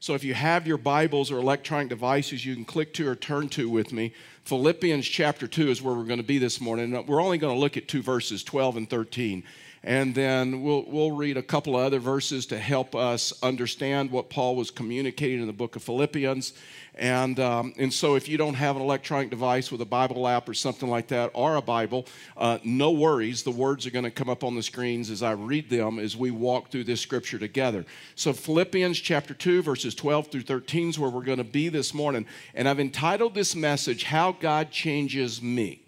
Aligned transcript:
So 0.00 0.14
if 0.14 0.22
you 0.22 0.34
have 0.34 0.66
your 0.66 0.78
Bibles 0.78 1.32
or 1.32 1.38
electronic 1.38 1.88
devices, 1.88 2.46
you 2.46 2.54
can 2.54 2.64
click 2.64 2.94
to 2.94 3.08
or 3.08 3.16
turn 3.16 3.48
to 3.50 3.68
with 3.68 3.92
me. 3.92 4.12
Philippians 4.44 5.06
chapter 5.06 5.48
2 5.48 5.70
is 5.70 5.82
where 5.82 5.94
we're 5.94 6.04
going 6.04 6.20
to 6.20 6.24
be 6.24 6.38
this 6.38 6.60
morning. 6.60 7.04
We're 7.06 7.20
only 7.20 7.36
going 7.36 7.54
to 7.54 7.60
look 7.60 7.76
at 7.76 7.88
two 7.88 8.02
verses, 8.02 8.44
12 8.44 8.76
and 8.76 8.88
13 8.88 9.42
and 9.82 10.14
then 10.14 10.62
we'll, 10.62 10.84
we'll 10.86 11.12
read 11.12 11.36
a 11.36 11.42
couple 11.42 11.76
of 11.76 11.84
other 11.84 11.98
verses 11.98 12.46
to 12.46 12.58
help 12.58 12.94
us 12.94 13.32
understand 13.42 14.10
what 14.10 14.28
Paul 14.28 14.56
was 14.56 14.70
communicating 14.70 15.40
in 15.40 15.46
the 15.46 15.52
book 15.52 15.76
of 15.76 15.82
Philippians. 15.82 16.52
And, 16.96 17.38
um, 17.38 17.74
and 17.78 17.94
so, 17.94 18.16
if 18.16 18.28
you 18.28 18.36
don't 18.36 18.54
have 18.54 18.74
an 18.74 18.82
electronic 18.82 19.30
device 19.30 19.70
with 19.70 19.80
a 19.80 19.86
Bible 19.86 20.26
app 20.26 20.48
or 20.48 20.54
something 20.54 20.88
like 20.88 21.06
that, 21.08 21.30
or 21.32 21.54
a 21.54 21.62
Bible, 21.62 22.06
uh, 22.36 22.58
no 22.64 22.90
worries. 22.90 23.44
The 23.44 23.52
words 23.52 23.86
are 23.86 23.90
going 23.90 24.04
to 24.04 24.10
come 24.10 24.28
up 24.28 24.42
on 24.42 24.56
the 24.56 24.64
screens 24.64 25.08
as 25.08 25.22
I 25.22 25.30
read 25.30 25.70
them 25.70 26.00
as 26.00 26.16
we 26.16 26.32
walk 26.32 26.70
through 26.70 26.84
this 26.84 27.00
scripture 27.00 27.38
together. 27.38 27.86
So, 28.16 28.32
Philippians 28.32 28.98
chapter 28.98 29.32
2, 29.32 29.62
verses 29.62 29.94
12 29.94 30.26
through 30.26 30.42
13 30.42 30.88
is 30.88 30.98
where 30.98 31.10
we're 31.10 31.22
going 31.22 31.38
to 31.38 31.44
be 31.44 31.68
this 31.68 31.94
morning. 31.94 32.26
And 32.52 32.68
I've 32.68 32.80
entitled 32.80 33.34
this 33.34 33.54
message, 33.54 34.02
How 34.02 34.32
God 34.32 34.72
Changes 34.72 35.40
Me. 35.40 35.80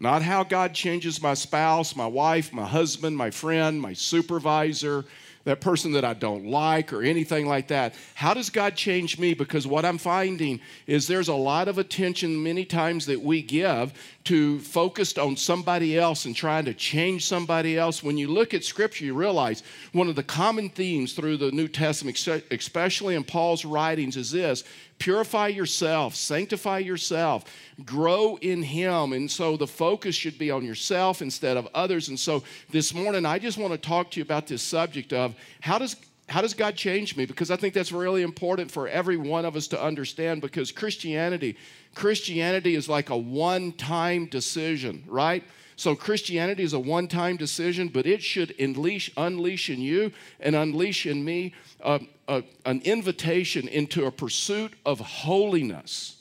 Not 0.00 0.22
how 0.22 0.44
God 0.44 0.72
changes 0.72 1.20
my 1.20 1.34
spouse, 1.34 1.94
my 1.94 2.06
wife, 2.06 2.54
my 2.54 2.66
husband, 2.66 3.18
my 3.18 3.30
friend, 3.30 3.78
my 3.78 3.92
supervisor, 3.92 5.04
that 5.44 5.60
person 5.60 5.92
that 5.92 6.06
I 6.06 6.14
don't 6.14 6.46
like, 6.46 6.90
or 6.92 7.02
anything 7.02 7.46
like 7.46 7.68
that. 7.68 7.94
How 8.14 8.32
does 8.32 8.48
God 8.48 8.76
change 8.76 9.18
me? 9.18 9.34
Because 9.34 9.66
what 9.66 9.84
I'm 9.84 9.98
finding 9.98 10.60
is 10.86 11.06
there's 11.06 11.28
a 11.28 11.34
lot 11.34 11.68
of 11.68 11.76
attention 11.76 12.42
many 12.42 12.64
times 12.64 13.04
that 13.06 13.20
we 13.20 13.42
give 13.42 13.92
to 14.24 14.58
focused 14.60 15.18
on 15.18 15.36
somebody 15.36 15.98
else 15.98 16.26
and 16.26 16.36
trying 16.36 16.66
to 16.66 16.74
change 16.74 17.26
somebody 17.26 17.78
else. 17.78 18.02
When 18.02 18.18
you 18.18 18.28
look 18.28 18.52
at 18.52 18.64
Scripture, 18.64 19.04
you 19.04 19.14
realize 19.14 19.62
one 19.92 20.08
of 20.08 20.16
the 20.16 20.22
common 20.22 20.68
themes 20.68 21.14
through 21.14 21.38
the 21.38 21.50
New 21.52 21.68
Testament, 21.68 22.18
especially 22.50 23.14
in 23.14 23.24
Paul's 23.24 23.64
writings, 23.64 24.16
is 24.16 24.30
this 24.30 24.64
purify 24.98 25.48
yourself, 25.48 26.14
sanctify 26.14 26.78
yourself, 26.78 27.44
grow 27.86 28.36
in 28.42 28.62
Him. 28.62 29.14
And 29.14 29.30
so 29.30 29.56
the 29.56 29.66
focus 29.66 30.14
should 30.14 30.38
be 30.38 30.50
on 30.50 30.64
yourself 30.64 31.22
instead 31.22 31.56
of 31.56 31.66
others. 31.74 32.08
And 32.08 32.20
so 32.20 32.42
this 32.68 32.92
morning, 32.92 33.24
I 33.24 33.38
just 33.38 33.56
want 33.56 33.72
to 33.72 33.78
talk 33.78 34.10
to 34.10 34.20
you 34.20 34.24
about 34.24 34.46
this 34.46 34.62
subject 34.62 35.14
of 35.14 35.34
how 35.60 35.78
does 35.78 35.96
how 36.30 36.40
does 36.40 36.54
God 36.54 36.76
change 36.76 37.16
me? 37.16 37.26
Because 37.26 37.50
I 37.50 37.56
think 37.56 37.74
that's 37.74 37.90
really 37.90 38.22
important 38.22 38.70
for 38.70 38.86
every 38.86 39.16
one 39.16 39.44
of 39.44 39.56
us 39.56 39.66
to 39.68 39.82
understand 39.82 40.40
because 40.40 40.70
Christianity, 40.70 41.56
Christianity 41.96 42.76
is 42.76 42.88
like 42.88 43.10
a 43.10 43.16
one-time 43.16 44.26
decision, 44.26 45.02
right? 45.08 45.42
So 45.74 45.96
Christianity 45.96 46.62
is 46.62 46.72
a 46.72 46.78
one-time 46.78 47.36
decision, 47.36 47.88
but 47.88 48.06
it 48.06 48.22
should 48.22 48.54
unleash, 48.60 49.10
unleash 49.16 49.70
in 49.70 49.80
you 49.80 50.12
and 50.38 50.54
unleash 50.54 51.04
in 51.04 51.24
me 51.24 51.52
uh, 51.82 51.98
uh, 52.28 52.42
an 52.64 52.80
invitation 52.84 53.66
into 53.66 54.06
a 54.06 54.12
pursuit 54.12 54.74
of 54.86 55.00
holiness. 55.00 56.19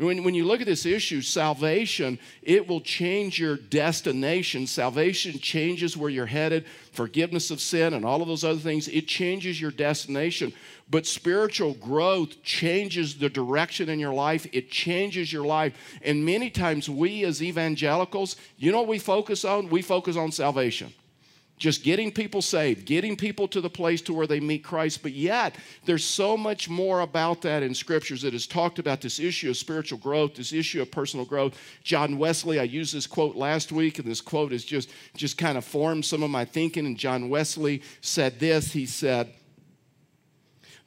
When, 0.00 0.24
when 0.24 0.34
you 0.34 0.46
look 0.46 0.62
at 0.62 0.66
this 0.66 0.86
issue, 0.86 1.20
salvation, 1.20 2.18
it 2.40 2.66
will 2.66 2.80
change 2.80 3.38
your 3.38 3.56
destination. 3.56 4.66
Salvation 4.66 5.38
changes 5.38 5.94
where 5.94 6.08
you're 6.08 6.24
headed, 6.24 6.64
forgiveness 6.92 7.50
of 7.50 7.60
sin, 7.60 7.92
and 7.92 8.02
all 8.02 8.22
of 8.22 8.28
those 8.28 8.42
other 8.42 8.58
things. 8.58 8.88
It 8.88 9.06
changes 9.06 9.60
your 9.60 9.70
destination. 9.70 10.54
But 10.88 11.06
spiritual 11.06 11.74
growth 11.74 12.42
changes 12.42 13.18
the 13.18 13.28
direction 13.28 13.90
in 13.90 13.98
your 13.98 14.14
life, 14.14 14.46
it 14.52 14.70
changes 14.70 15.30
your 15.30 15.44
life. 15.44 15.74
And 16.00 16.24
many 16.24 16.48
times, 16.48 16.88
we 16.88 17.24
as 17.24 17.42
evangelicals, 17.42 18.36
you 18.56 18.72
know 18.72 18.78
what 18.78 18.88
we 18.88 18.98
focus 18.98 19.44
on? 19.44 19.68
We 19.68 19.82
focus 19.82 20.16
on 20.16 20.32
salvation 20.32 20.94
just 21.60 21.84
getting 21.84 22.10
people 22.10 22.40
saved, 22.40 22.86
getting 22.86 23.14
people 23.14 23.46
to 23.46 23.60
the 23.60 23.68
place 23.68 24.00
to 24.00 24.14
where 24.14 24.26
they 24.26 24.40
meet 24.40 24.64
Christ. 24.64 25.02
But 25.02 25.12
yet, 25.12 25.54
there's 25.84 26.02
so 26.02 26.36
much 26.36 26.70
more 26.70 27.00
about 27.00 27.42
that 27.42 27.62
in 27.62 27.74
scriptures 27.74 28.22
that 28.22 28.32
has 28.32 28.46
talked 28.46 28.78
about 28.78 29.02
this 29.02 29.20
issue 29.20 29.50
of 29.50 29.58
spiritual 29.58 29.98
growth, 29.98 30.34
this 30.34 30.54
issue 30.54 30.80
of 30.80 30.90
personal 30.90 31.26
growth. 31.26 31.56
John 31.84 32.16
Wesley, 32.16 32.58
I 32.58 32.62
used 32.64 32.94
this 32.94 33.06
quote 33.06 33.36
last 33.36 33.72
week, 33.72 33.98
and 33.98 34.08
this 34.08 34.22
quote 34.22 34.52
has 34.52 34.64
just, 34.64 34.90
just 35.14 35.36
kind 35.36 35.58
of 35.58 35.64
formed 35.64 36.06
some 36.06 36.22
of 36.22 36.30
my 36.30 36.46
thinking. 36.46 36.86
And 36.86 36.96
John 36.96 37.28
Wesley 37.28 37.82
said 38.00 38.40
this. 38.40 38.72
He 38.72 38.86
said, 38.86 39.30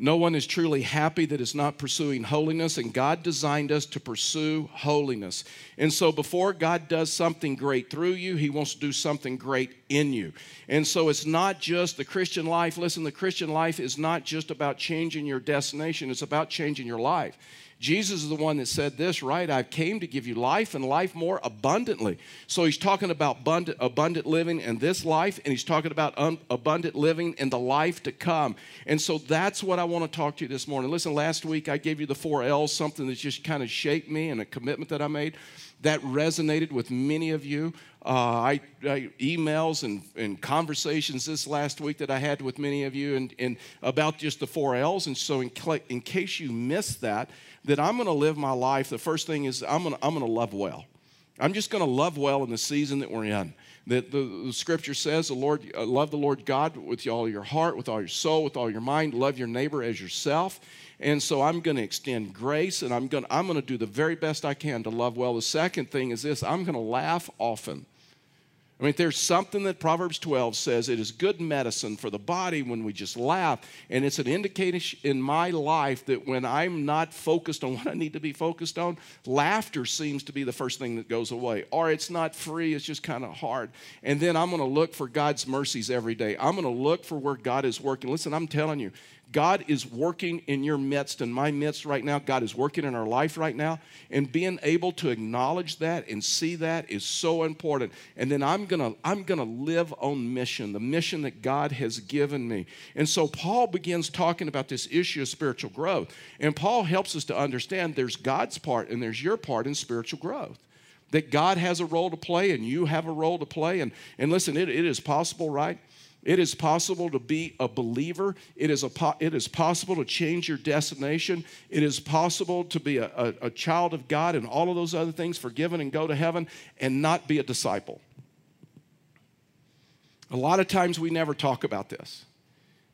no 0.04 0.18
one 0.18 0.36
is 0.36 0.46
truly 0.46 0.82
happy 0.82 1.26
that 1.28 1.40
is 1.40 1.56
not 1.56 1.78
pursuing 1.78 2.24
holiness, 2.24 2.78
and 2.78 2.94
God 2.94 3.24
designed 3.24 3.72
us 3.72 3.86
to 3.86 4.02
pursue 4.02 4.70
holiness. 4.74 5.46
And 5.78 5.94
so, 5.94 6.12
before 6.12 6.52
God 6.52 6.90
does 6.90 7.10
something 7.10 7.56
great 7.56 7.90
through 7.90 8.12
you, 8.12 8.36
He 8.36 8.50
wants 8.50 8.74
to 8.74 8.82
do 8.82 8.92
something 8.92 9.38
great 9.38 9.78
in 9.88 10.12
you. 10.12 10.34
And 10.68 10.86
so, 10.86 11.08
it's 11.08 11.26
not 11.26 11.62
just 11.62 11.96
the 11.96 12.04
Christian 12.04 12.46
life. 12.46 12.78
Listen, 12.78 13.06
the 13.06 13.14
Christian 13.14 13.54
life 13.54 13.80
is 13.80 13.98
not 13.98 14.26
just 14.26 14.52
about 14.52 14.78
changing 14.78 15.26
your 15.26 15.40
destination, 15.40 16.12
it's 16.12 16.22
about 16.22 16.50
changing 16.50 16.86
your 16.86 17.00
life. 17.00 17.38
Jesus 17.84 18.24
is 18.24 18.30
the 18.30 18.36
one 18.36 18.56
that 18.58 18.70
said 18.70 18.96
this, 18.96 19.22
right? 19.22 19.50
I 19.50 19.62
came 19.62 20.00
to 20.00 20.08
give 20.08 20.26
you 20.26 20.36
life 20.36 20.74
and 20.74 20.86
life 20.86 21.14
more 21.14 21.42
abundantly. 21.44 22.18
So 22.48 22.64
he's 22.64 22.78
talking 22.78 23.12
about 23.12 23.40
abundant, 23.42 23.78
abundant 23.82 24.26
living 24.26 24.62
in 24.62 24.78
this 24.78 25.04
life, 25.04 25.38
and 25.44 25.52
he's 25.52 25.66
talking 25.66 25.92
about 25.92 26.18
un, 26.18 26.38
abundant 26.50 26.96
living 26.96 27.34
in 27.40 27.50
the 27.50 27.60
life 27.60 28.02
to 28.04 28.14
come. 28.14 28.56
And 28.88 29.02
so 29.02 29.18
that's 29.18 29.62
what 29.62 29.80
I 29.80 29.84
want 29.84 30.10
to 30.10 30.16
talk 30.16 30.38
to 30.38 30.46
you 30.46 30.48
this 30.48 30.66
morning. 30.66 30.92
Listen, 30.92 31.14
last 31.14 31.44
week 31.44 31.68
I 31.68 31.76
gave 31.76 32.00
you 32.00 32.06
the 32.06 32.16
four 32.16 32.42
L's, 32.42 32.72
something 32.72 33.06
that 33.08 33.16
just 33.16 33.44
kind 33.44 33.62
of 33.62 33.70
shaped 33.70 34.10
me 34.10 34.30
and 34.30 34.40
a 34.40 34.46
commitment 34.46 34.88
that 34.90 35.02
I 35.02 35.10
made 35.10 35.36
that 35.84 36.02
resonated 36.02 36.72
with 36.72 36.92
many 36.92 37.32
of 37.32 37.46
you. 37.46 37.74
Uh, 38.06 38.10
I, 38.10 38.62
I, 38.84 39.10
emails 39.20 39.84
and, 39.84 40.02
and 40.18 40.42
conversations 40.42 41.26
this 41.26 41.48
last 41.48 41.80
week 41.80 42.00
that 42.00 42.10
I 42.10 42.20
had 42.20 42.42
with 42.42 42.60
many 42.60 42.84
of 42.84 42.94
you 42.96 43.16
and, 43.16 43.34
and 43.40 43.58
about 43.82 44.18
just 44.18 44.42
the 44.42 44.48
four 44.48 44.76
L's. 44.76 45.08
And 45.08 45.18
so, 45.18 45.40
in, 45.40 45.52
in 45.88 46.02
case 46.02 46.40
you 46.40 46.52
missed 46.52 47.00
that, 47.02 47.30
that 47.66 47.80
I'm 47.80 47.96
going 47.96 48.08
to 48.08 48.14
live 48.14 48.36
my 48.38 48.52
life. 48.52 48.90
The 48.90 48.98
first 48.98 49.28
thing 49.28 49.46
is 49.46 49.64
I'm 49.64 49.84
going 49.84 49.96
I'm 50.02 50.20
to 50.20 50.26
love 50.26 50.54
well. 50.54 50.86
I'm 51.40 51.54
just 51.54 51.70
going 51.70 51.84
to 51.84 51.90
love 51.90 52.18
well 52.18 52.44
in 52.44 52.50
the 52.50 52.58
season 52.58 53.00
that 53.00 53.10
we're 53.10 53.26
in. 53.26 53.54
That 53.88 54.12
the, 54.12 54.44
the, 54.46 54.54
scripture 54.54 54.94
says, 54.94 55.28
"The 55.28 55.34
Lord, 55.34 55.70
uh, 55.76 55.86
love 55.86 56.12
the 56.12 56.18
Lord 56.18 56.46
God 56.46 56.78
with 56.78 57.06
all 57.08 57.28
your 57.28 57.44
heart, 57.44 57.76
with 57.76 57.90
all 57.90 58.00
your 58.00 58.08
soul, 58.08 58.44
with 58.44 58.56
all 58.56 58.70
your 58.70 58.82
mind. 58.82 59.14
Love 59.14 59.38
your 59.38 59.48
neighbor 59.48 59.84
as 59.84 60.00
yourself." 60.00 60.60
And 61.04 61.22
so 61.22 61.42
I'm 61.42 61.60
going 61.60 61.76
to 61.76 61.84
extend 61.84 62.34
grace, 62.34 62.82
and 62.82 62.94
I'm 62.94 63.08
going 63.08 63.26
I'm 63.30 63.46
going 63.46 63.60
to 63.60 63.66
do 63.66 63.78
the 63.78 63.86
very 63.86 64.16
best 64.16 64.46
I 64.46 64.54
can 64.54 64.84
to 64.84 64.90
love 64.90 65.18
well. 65.18 65.36
The 65.36 65.42
second 65.42 65.92
thing 65.92 66.12
is 66.12 66.22
this: 66.22 66.42
I'm 66.42 66.64
going 66.64 66.76
to 66.76 66.80
laugh 66.80 67.30
often. 67.38 67.86
I 68.80 68.86
mean, 68.86 68.96
there's 68.98 69.20
something 69.20 69.64
that 69.64 69.80
Proverbs 69.80 70.20
12 70.20 70.58
says 70.58 70.90
it 70.90 71.00
is 71.00 71.12
good 71.12 71.40
medicine 71.40 71.96
for 71.96 72.10
the 72.10 72.20
body 72.20 72.64
when 72.64 72.84
we 72.84 72.92
just 72.92 73.16
laugh. 73.16 73.62
And 73.90 74.04
it's 74.04 74.20
an 74.20 74.28
indication 74.28 75.00
in 75.04 75.22
my 75.22 75.52
life 75.52 76.06
that 76.08 76.28
when 76.28 76.44
I'm 76.44 76.86
not 76.86 77.14
focused 77.14 77.64
on 77.64 77.76
what 77.78 77.88
I 77.88 77.94
need 77.94 78.14
to 78.14 78.20
be 78.20 78.34
focused 78.34 78.80
on, 78.80 78.98
laughter 79.26 79.86
seems 79.86 80.24
to 80.24 80.34
be 80.34 80.44
the 80.44 80.52
first 80.52 80.80
thing 80.80 80.96
that 80.98 81.08
goes 81.08 81.32
away. 81.32 81.66
Or 81.72 81.92
it's 81.92 82.10
not 82.10 82.36
free, 82.36 82.74
it's 82.74 82.84
just 82.84 83.04
kind 83.04 83.24
of 83.24 83.32
hard. 83.32 83.70
And 84.02 84.20
then 84.20 84.36
I'm 84.36 84.50
going 84.50 84.60
to 84.62 84.68
look 84.68 84.94
for 84.94 85.08
God's 85.08 85.48
mercies 85.48 85.90
every 85.90 86.16
day. 86.16 86.36
I'm 86.38 86.56
going 86.56 86.64
to 86.64 86.82
look 86.84 87.06
for 87.06 87.18
where 87.18 87.36
God 87.36 87.64
is 87.64 87.80
working. 87.80 88.12
Listen, 88.12 88.34
I'm 88.34 88.48
telling 88.48 88.80
you, 88.80 88.92
God 89.34 89.66
is 89.68 89.86
working 89.86 90.40
in 90.48 90.64
your 90.64 90.78
midst, 90.78 91.20
in 91.20 91.34
my 91.34 91.52
midst 91.52 91.86
right 91.86 92.04
now. 92.04 92.20
God 92.20 92.44
is 92.44 92.56
working 92.56 92.86
in 92.86 92.96
our 92.96 93.06
life 93.06 93.38
right 93.38 93.56
now. 93.56 93.80
And 94.10 94.32
being 94.32 94.60
able 94.64 94.94
to 94.94 95.10
acknowledge 95.10 95.80
that 95.80 96.08
and 96.08 96.24
see 96.24 96.56
that 96.56 96.90
is 96.90 97.04
so 97.04 97.44
important. 97.44 97.92
And 98.16 98.32
then 98.32 98.42
I'm 98.42 98.66
gonna, 98.66 98.94
I'm 99.04 99.24
gonna 99.24 99.44
live 99.44 99.94
on 99.98 100.34
mission, 100.34 100.72
the 100.72 100.80
mission 100.80 101.24
that 101.24 101.42
God 101.42 101.74
has 101.74 102.00
given 102.00 102.48
me. 102.48 102.68
And 102.96 103.10
so 103.10 103.28
Paul 103.28 103.68
begins 103.68 104.10
talking 104.10 104.48
about 104.48 104.70
this 104.70 104.88
issue 104.90 105.24
of 105.24 105.28
spiritual 105.28 105.72
growth. 105.72 106.16
And 106.40 106.56
Paul 106.56 106.84
helps 106.84 107.16
us 107.16 107.26
to 107.26 107.38
understand 107.38 107.96
there's 107.96 108.16
God's 108.16 108.58
part 108.58 108.90
and 108.90 109.04
there's 109.04 109.22
your 109.22 109.36
part 109.36 109.68
in 109.68 109.76
spiritual 109.76 110.20
growth 110.20 110.60
that 111.12 111.30
God 111.30 111.60
has 111.60 111.80
a 111.80 111.86
role 111.86 112.10
to 112.10 112.18
play 112.18 112.52
and 112.52 112.66
you 112.66 112.86
have 112.86 113.06
a 113.06 113.12
role 113.12 113.38
to 113.38 113.46
play. 113.46 113.82
And, 113.82 113.92
and 114.18 114.32
listen, 114.32 114.58
it, 114.58 114.68
it 114.68 114.84
is 114.84 115.00
possible, 115.00 115.50
right? 115.50 115.78
It 116.24 116.40
is 116.40 116.56
possible 116.56 117.10
to 117.10 117.20
be 117.20 117.56
a 117.60 117.68
believer. 117.68 118.36
It 118.56 118.70
is, 118.70 118.84
a 118.84 118.90
po- 118.90 119.16
it 119.20 119.34
is 119.34 119.48
possible 119.48 119.96
to 119.98 120.06
change 120.06 120.48
your 120.48 120.58
destination. 120.58 121.44
It 121.70 121.84
is 121.84 122.00
possible 122.00 122.64
to 122.66 122.80
be 122.80 122.98
a, 122.98 123.12
a, 123.16 123.34
a 123.42 123.50
child 123.50 123.94
of 123.94 124.08
God 124.08 124.36
and 124.36 124.48
all 124.48 124.70
of 124.70 124.76
those 124.76 124.96
other 124.96 125.12
things, 125.12 125.38
forgiven 125.38 125.82
and 125.82 125.92
go 125.92 126.08
to 126.08 126.16
heaven, 126.16 126.48
and 126.80 127.02
not 127.02 127.28
be 127.28 127.40
a 127.40 127.44
disciple. 127.44 128.00
A 130.32 130.38
lot 130.38 130.60
of 130.60 130.68
times 130.68 131.00
we 131.00 131.10
never 131.10 131.34
talk 131.34 131.64
about 131.64 131.90
this, 131.90 132.26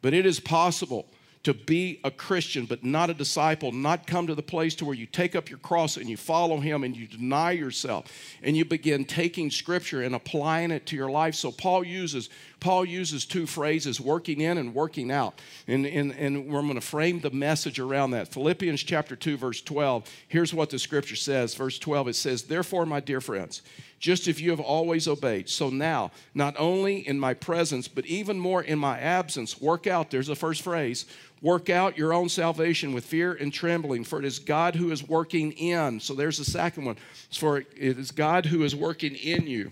but 0.02 0.14
it 0.14 0.26
is 0.26 0.40
possible 0.40 1.06
to 1.44 1.54
be 1.54 2.00
a 2.04 2.12
Christian 2.12 2.66
but 2.66 2.84
not 2.84 3.10
a 3.10 3.14
disciple, 3.14 3.72
not 3.72 4.06
come 4.06 4.28
to 4.28 4.36
the 4.36 4.44
place 4.44 4.76
to 4.76 4.86
where 4.86 4.96
you 4.96 5.06
take 5.06 5.36
up 5.36 5.50
your 5.50 5.60
cross 5.60 5.96
and 5.96 6.10
you 6.10 6.18
follow 6.18 6.60
him 6.60 6.84
and 6.84 6.96
you 6.96 7.08
deny 7.08 7.52
yourself 7.52 8.12
and 8.44 8.58
you 8.58 8.66
begin 8.66 9.06
taking 9.06 9.50
scripture 9.50 10.02
and 10.02 10.14
applying 10.14 10.72
it 10.72 10.86
to 10.88 10.96
your 10.96 11.10
life. 11.10 11.36
So 11.36 11.52
Paul 11.52 11.84
uses 11.84 12.30
Paul 12.60 12.86
uses 12.86 13.26
two 13.26 13.46
phrases, 13.46 14.02
working 14.02 14.42
in 14.42 14.58
and 14.58 14.74
working 14.76 15.12
out. 15.12 15.40
And, 15.68 15.86
and, 15.86 16.12
and 16.12 16.48
we're 16.48 16.62
going 16.62 16.76
to 16.76 16.82
frame 16.82 17.22
the 17.22 17.32
message 17.32 17.80
around 17.80 18.12
that. 18.12 18.28
Philippians 18.28 18.84
chapter 18.84 19.16
2, 19.16 19.38
verse 19.38 19.62
12. 19.62 20.10
Here's 20.28 20.54
what 20.54 20.70
the 20.70 20.80
scripture 20.80 21.16
says. 21.16 21.56
Verse 21.56 21.80
12, 21.80 22.10
it 22.10 22.16
says, 22.16 22.44
Therefore, 22.44 22.86
my 22.86 23.00
dear 23.00 23.22
friends, 23.22 23.62
just 24.00 24.28
if 24.28 24.40
you 24.40 24.50
have 24.52 24.60
always 24.60 25.08
obeyed. 25.08 25.50
So 25.50 25.70
now, 25.70 26.12
not 26.34 26.56
only 26.58 27.08
in 27.08 27.20
my 27.20 27.34
presence, 27.34 27.88
but 27.88 28.06
even 28.06 28.40
more 28.40 28.64
in 28.64 28.80
my 28.80 28.98
absence, 29.00 29.60
work 29.60 29.88
out, 29.88 30.10
there's 30.10 30.28
the 30.28 30.36
first 30.36 30.62
phrase, 30.62 31.06
Work 31.42 31.70
out 31.70 31.98
your 31.98 32.14
own 32.14 32.28
salvation 32.28 32.94
with 32.94 33.06
fear 33.06 33.34
and 33.34 33.54
trembling, 33.54 34.04
for 34.04 34.20
it 34.20 34.26
is 34.26 34.40
God 34.40 34.76
who 34.76 34.92
is 34.92 35.08
working 35.08 35.54
in. 35.54 36.00
So 36.02 36.14
there's 36.14 36.38
the 36.38 36.44
second 36.44 36.84
one. 36.84 36.98
For 37.32 37.60
it 37.60 37.68
is 37.78 38.12
God 38.12 38.48
who 38.48 38.64
is 38.64 38.76
working 38.76 39.16
in 39.16 39.48
you, 39.48 39.72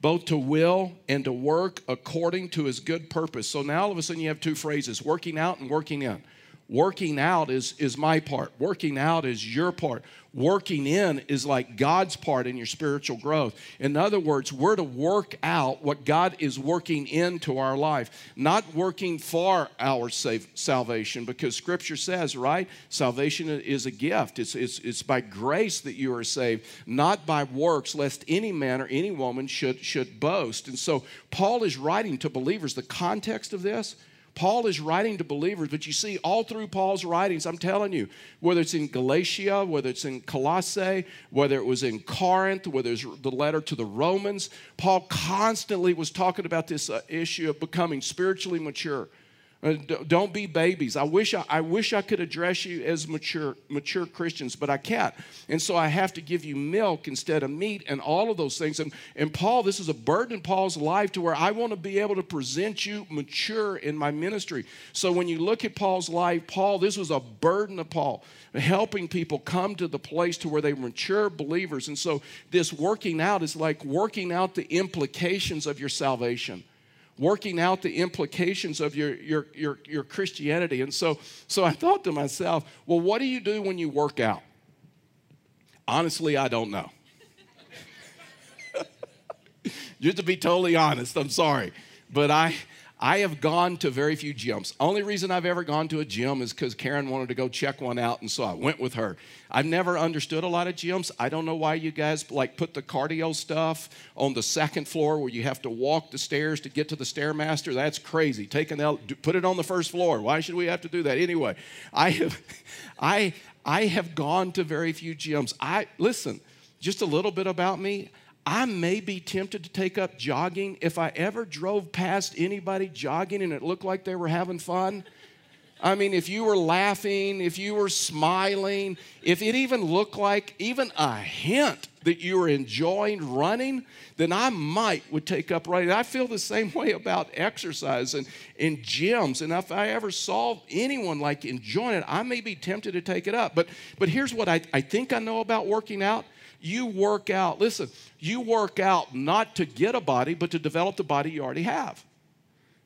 both 0.00 0.26
to 0.26 0.36
will 0.36 0.92
and 1.08 1.24
to 1.24 1.32
work 1.32 1.80
according 1.88 2.50
to 2.50 2.64
his 2.64 2.78
good 2.78 3.10
purpose. 3.10 3.48
So 3.48 3.62
now 3.62 3.82
all 3.82 3.90
of 3.90 3.98
a 3.98 4.02
sudden 4.02 4.22
you 4.22 4.28
have 4.28 4.40
two 4.40 4.54
phrases 4.54 5.02
working 5.02 5.38
out 5.38 5.58
and 5.58 5.68
working 5.68 6.02
in. 6.02 6.22
Working 6.72 7.18
out 7.18 7.50
is, 7.50 7.74
is 7.76 7.98
my 7.98 8.18
part. 8.18 8.50
Working 8.58 8.96
out 8.96 9.26
is 9.26 9.54
your 9.54 9.72
part. 9.72 10.02
Working 10.32 10.86
in 10.86 11.18
is 11.28 11.44
like 11.44 11.76
God's 11.76 12.16
part 12.16 12.46
in 12.46 12.56
your 12.56 12.64
spiritual 12.64 13.18
growth. 13.18 13.54
In 13.78 13.94
other 13.94 14.18
words, 14.18 14.54
we're 14.54 14.76
to 14.76 14.82
work 14.82 15.34
out 15.42 15.84
what 15.84 16.06
God 16.06 16.34
is 16.38 16.58
working 16.58 17.06
into 17.08 17.58
our 17.58 17.76
life, 17.76 18.32
not 18.36 18.74
working 18.74 19.18
for 19.18 19.68
our 19.78 20.08
save, 20.08 20.48
salvation, 20.54 21.26
because 21.26 21.54
Scripture 21.54 21.96
says, 21.96 22.38
right? 22.38 22.66
Salvation 22.88 23.50
is 23.50 23.84
a 23.84 23.90
gift. 23.90 24.38
It's, 24.38 24.54
it's, 24.54 24.78
it's 24.78 25.02
by 25.02 25.20
grace 25.20 25.80
that 25.82 25.96
you 25.96 26.14
are 26.14 26.24
saved, 26.24 26.64
not 26.86 27.26
by 27.26 27.44
works, 27.44 27.94
lest 27.94 28.24
any 28.28 28.50
man 28.50 28.80
or 28.80 28.86
any 28.86 29.10
woman 29.10 29.46
should, 29.46 29.84
should 29.84 30.18
boast. 30.18 30.68
And 30.68 30.78
so 30.78 31.04
Paul 31.30 31.64
is 31.64 31.76
writing 31.76 32.16
to 32.16 32.30
believers. 32.30 32.72
The 32.72 32.82
context 32.82 33.52
of 33.52 33.60
this, 33.60 33.94
Paul 34.34 34.66
is 34.66 34.80
writing 34.80 35.18
to 35.18 35.24
believers, 35.24 35.68
but 35.68 35.86
you 35.86 35.92
see, 35.92 36.18
all 36.18 36.42
through 36.42 36.68
Paul's 36.68 37.04
writings, 37.04 37.44
I'm 37.44 37.58
telling 37.58 37.92
you, 37.92 38.08
whether 38.40 38.62
it's 38.62 38.72
in 38.72 38.88
Galatia, 38.88 39.64
whether 39.64 39.90
it's 39.90 40.06
in 40.06 40.22
Colossae, 40.22 41.04
whether 41.30 41.56
it 41.56 41.66
was 41.66 41.82
in 41.82 42.00
Corinth, 42.00 42.66
whether 42.66 42.90
it's 42.90 43.04
the 43.20 43.30
letter 43.30 43.60
to 43.60 43.74
the 43.74 43.84
Romans, 43.84 44.48
Paul 44.78 45.02
constantly 45.10 45.92
was 45.92 46.10
talking 46.10 46.46
about 46.46 46.66
this 46.66 46.88
uh, 46.88 47.02
issue 47.08 47.50
of 47.50 47.60
becoming 47.60 48.00
spiritually 48.00 48.58
mature. 48.58 49.08
Uh, 49.62 49.74
don't 50.08 50.32
be 50.32 50.46
babies. 50.46 50.96
I 50.96 51.04
wish 51.04 51.34
I, 51.34 51.44
I 51.48 51.60
wish 51.60 51.92
I 51.92 52.02
could 52.02 52.18
address 52.18 52.64
you 52.64 52.82
as 52.82 53.06
mature 53.06 53.56
mature 53.68 54.06
Christians, 54.06 54.56
but 54.56 54.68
I 54.68 54.76
can't. 54.76 55.14
And 55.48 55.62
so 55.62 55.76
I 55.76 55.86
have 55.86 56.12
to 56.14 56.20
give 56.20 56.44
you 56.44 56.56
milk 56.56 57.06
instead 57.06 57.44
of 57.44 57.50
meat 57.50 57.84
and 57.86 58.00
all 58.00 58.32
of 58.32 58.36
those 58.36 58.58
things. 58.58 58.80
And, 58.80 58.92
and 59.14 59.32
Paul, 59.32 59.62
this 59.62 59.78
is 59.78 59.88
a 59.88 59.94
burden 59.94 60.38
in 60.38 60.40
Paul's 60.40 60.76
life 60.76 61.12
to 61.12 61.20
where 61.20 61.36
I 61.36 61.52
want 61.52 61.70
to 61.70 61.76
be 61.76 62.00
able 62.00 62.16
to 62.16 62.24
present 62.24 62.84
you 62.84 63.06
mature 63.08 63.76
in 63.76 63.96
my 63.96 64.10
ministry. 64.10 64.64
So 64.92 65.12
when 65.12 65.28
you 65.28 65.38
look 65.38 65.64
at 65.64 65.76
Paul's 65.76 66.08
life, 66.08 66.48
Paul, 66.48 66.80
this 66.80 66.96
was 66.96 67.12
a 67.12 67.20
burden 67.20 67.78
of 67.78 67.88
Paul, 67.88 68.24
helping 68.54 69.06
people 69.06 69.38
come 69.38 69.76
to 69.76 69.86
the 69.86 69.98
place 69.98 70.36
to 70.38 70.48
where 70.48 70.62
they 70.62 70.72
mature 70.72 71.30
believers. 71.30 71.86
And 71.86 71.96
so 71.96 72.20
this 72.50 72.72
working 72.72 73.20
out 73.20 73.44
is 73.44 73.54
like 73.54 73.84
working 73.84 74.32
out 74.32 74.56
the 74.56 74.66
implications 74.74 75.68
of 75.68 75.78
your 75.78 75.88
salvation 75.88 76.64
working 77.22 77.60
out 77.60 77.82
the 77.82 77.98
implications 77.98 78.80
of 78.80 78.96
your, 78.96 79.14
your, 79.14 79.46
your, 79.54 79.78
your 79.86 80.02
Christianity. 80.02 80.82
And 80.82 80.92
so, 80.92 81.20
so 81.46 81.64
I 81.64 81.70
thought 81.70 82.02
to 82.04 82.12
myself, 82.12 82.64
well, 82.84 82.98
what 82.98 83.20
do 83.20 83.26
you 83.26 83.38
do 83.38 83.62
when 83.62 83.78
you 83.78 83.88
work 83.88 84.18
out? 84.18 84.42
Honestly, 85.86 86.36
I 86.36 86.48
don't 86.48 86.72
know. 86.72 86.90
Just 90.00 90.16
to 90.16 90.24
be 90.24 90.36
totally 90.36 90.74
honest, 90.74 91.16
I'm 91.16 91.28
sorry. 91.28 91.72
But 92.12 92.32
I, 92.32 92.56
I 93.04 93.18
have 93.18 93.40
gone 93.40 93.78
to 93.78 93.90
very 93.90 94.14
few 94.14 94.32
gyms. 94.32 94.74
Only 94.78 95.02
reason 95.02 95.32
I've 95.32 95.44
ever 95.44 95.64
gone 95.64 95.88
to 95.88 95.98
a 95.98 96.04
gym 96.04 96.40
is 96.40 96.52
because 96.52 96.72
Karen 96.72 97.10
wanted 97.10 97.30
to 97.30 97.34
go 97.34 97.48
check 97.48 97.80
one 97.80 97.98
out, 97.98 98.20
and 98.20 98.30
so 98.30 98.44
I 98.44 98.52
went 98.52 98.78
with 98.78 98.94
her. 98.94 99.16
I've 99.50 99.66
never 99.66 99.98
understood 99.98 100.44
a 100.44 100.46
lot 100.46 100.68
of 100.68 100.76
gyms. 100.76 101.10
I 101.18 101.28
don't 101.28 101.44
know 101.44 101.56
why 101.56 101.74
you 101.74 101.90
guys 101.90 102.30
like 102.30 102.56
put 102.56 102.74
the 102.74 102.80
cardio 102.80 103.34
stuff 103.34 103.88
on 104.16 104.34
the 104.34 104.42
second 104.42 104.86
floor 104.86 105.18
where 105.18 105.30
you 105.30 105.42
have 105.42 105.60
to 105.62 105.70
walk 105.70 106.12
the 106.12 106.18
stairs 106.18 106.60
to 106.60 106.68
get 106.68 106.88
to 106.90 106.96
the 106.96 107.02
stairmaster. 107.02 107.74
That's 107.74 107.98
crazy. 107.98 108.46
Take 108.46 108.68
Taking 108.68 108.78
that, 108.78 109.22
put 109.22 109.34
it 109.34 109.44
on 109.44 109.56
the 109.56 109.64
first 109.64 109.90
floor. 109.90 110.20
Why 110.20 110.38
should 110.38 110.54
we 110.54 110.66
have 110.66 110.82
to 110.82 110.88
do 110.88 111.02
that 111.02 111.18
anyway? 111.18 111.56
I 111.92 112.10
have, 112.10 112.40
I, 113.00 113.34
I 113.66 113.86
have 113.86 114.14
gone 114.14 114.52
to 114.52 114.62
very 114.62 114.92
few 114.92 115.16
gyms. 115.16 115.54
I 115.60 115.88
listen. 115.98 116.40
Just 116.78 117.02
a 117.02 117.06
little 117.06 117.32
bit 117.32 117.48
about 117.48 117.80
me. 117.80 118.10
I 118.44 118.64
may 118.64 119.00
be 119.00 119.20
tempted 119.20 119.62
to 119.64 119.70
take 119.70 119.98
up 119.98 120.18
jogging 120.18 120.78
if 120.80 120.98
I 120.98 121.08
ever 121.14 121.44
drove 121.44 121.92
past 121.92 122.34
anybody 122.36 122.88
jogging 122.88 123.42
and 123.42 123.52
it 123.52 123.62
looked 123.62 123.84
like 123.84 124.04
they 124.04 124.16
were 124.16 124.28
having 124.28 124.58
fun. 124.58 125.04
I 125.82 125.96
mean, 125.96 126.14
if 126.14 126.28
you 126.28 126.44
were 126.44 126.56
laughing, 126.56 127.40
if 127.40 127.58
you 127.58 127.74
were 127.74 127.88
smiling, 127.88 128.96
if 129.22 129.42
it 129.42 129.56
even 129.56 129.82
looked 129.82 130.16
like 130.16 130.54
even 130.60 130.92
a 130.96 131.16
hint 131.16 131.88
that 132.04 132.20
you 132.20 132.38
were 132.38 132.48
enjoying 132.48 133.34
running, 133.34 133.84
then 134.16 134.32
I 134.32 134.50
might 134.50 135.02
would 135.12 135.26
take 135.26 135.50
up 135.50 135.66
running. 135.66 135.90
I 135.90 136.04
feel 136.04 136.28
the 136.28 136.38
same 136.38 136.72
way 136.72 136.92
about 136.92 137.30
exercise 137.34 138.14
and 138.14 138.28
in 138.56 138.78
gyms. 138.78 139.42
And 139.42 139.52
if 139.52 139.72
I 139.72 139.88
ever 139.88 140.12
saw 140.12 140.60
anyone 140.70 141.18
like 141.18 141.44
enjoying 141.44 141.96
it, 141.96 142.04
I 142.06 142.22
may 142.22 142.40
be 142.40 142.54
tempted 142.54 142.92
to 142.92 143.00
take 143.00 143.26
it 143.26 143.34
up. 143.34 143.54
But 143.56 143.68
but 143.98 144.08
here's 144.08 144.32
what 144.32 144.48
I, 144.48 144.62
I 144.72 144.80
think 144.80 145.12
I 145.12 145.18
know 145.18 145.40
about 145.40 145.66
working 145.66 146.02
out. 146.02 146.24
You 146.64 146.86
work 146.86 147.28
out, 147.28 147.60
listen, 147.60 147.90
you 148.20 148.40
work 148.40 148.78
out 148.78 149.12
not 149.12 149.56
to 149.56 149.64
get 149.64 149.96
a 149.96 150.00
body, 150.00 150.34
but 150.34 150.52
to 150.52 150.60
develop 150.60 150.96
the 150.96 151.02
body 151.02 151.32
you 151.32 151.42
already 151.42 151.64
have. 151.64 152.02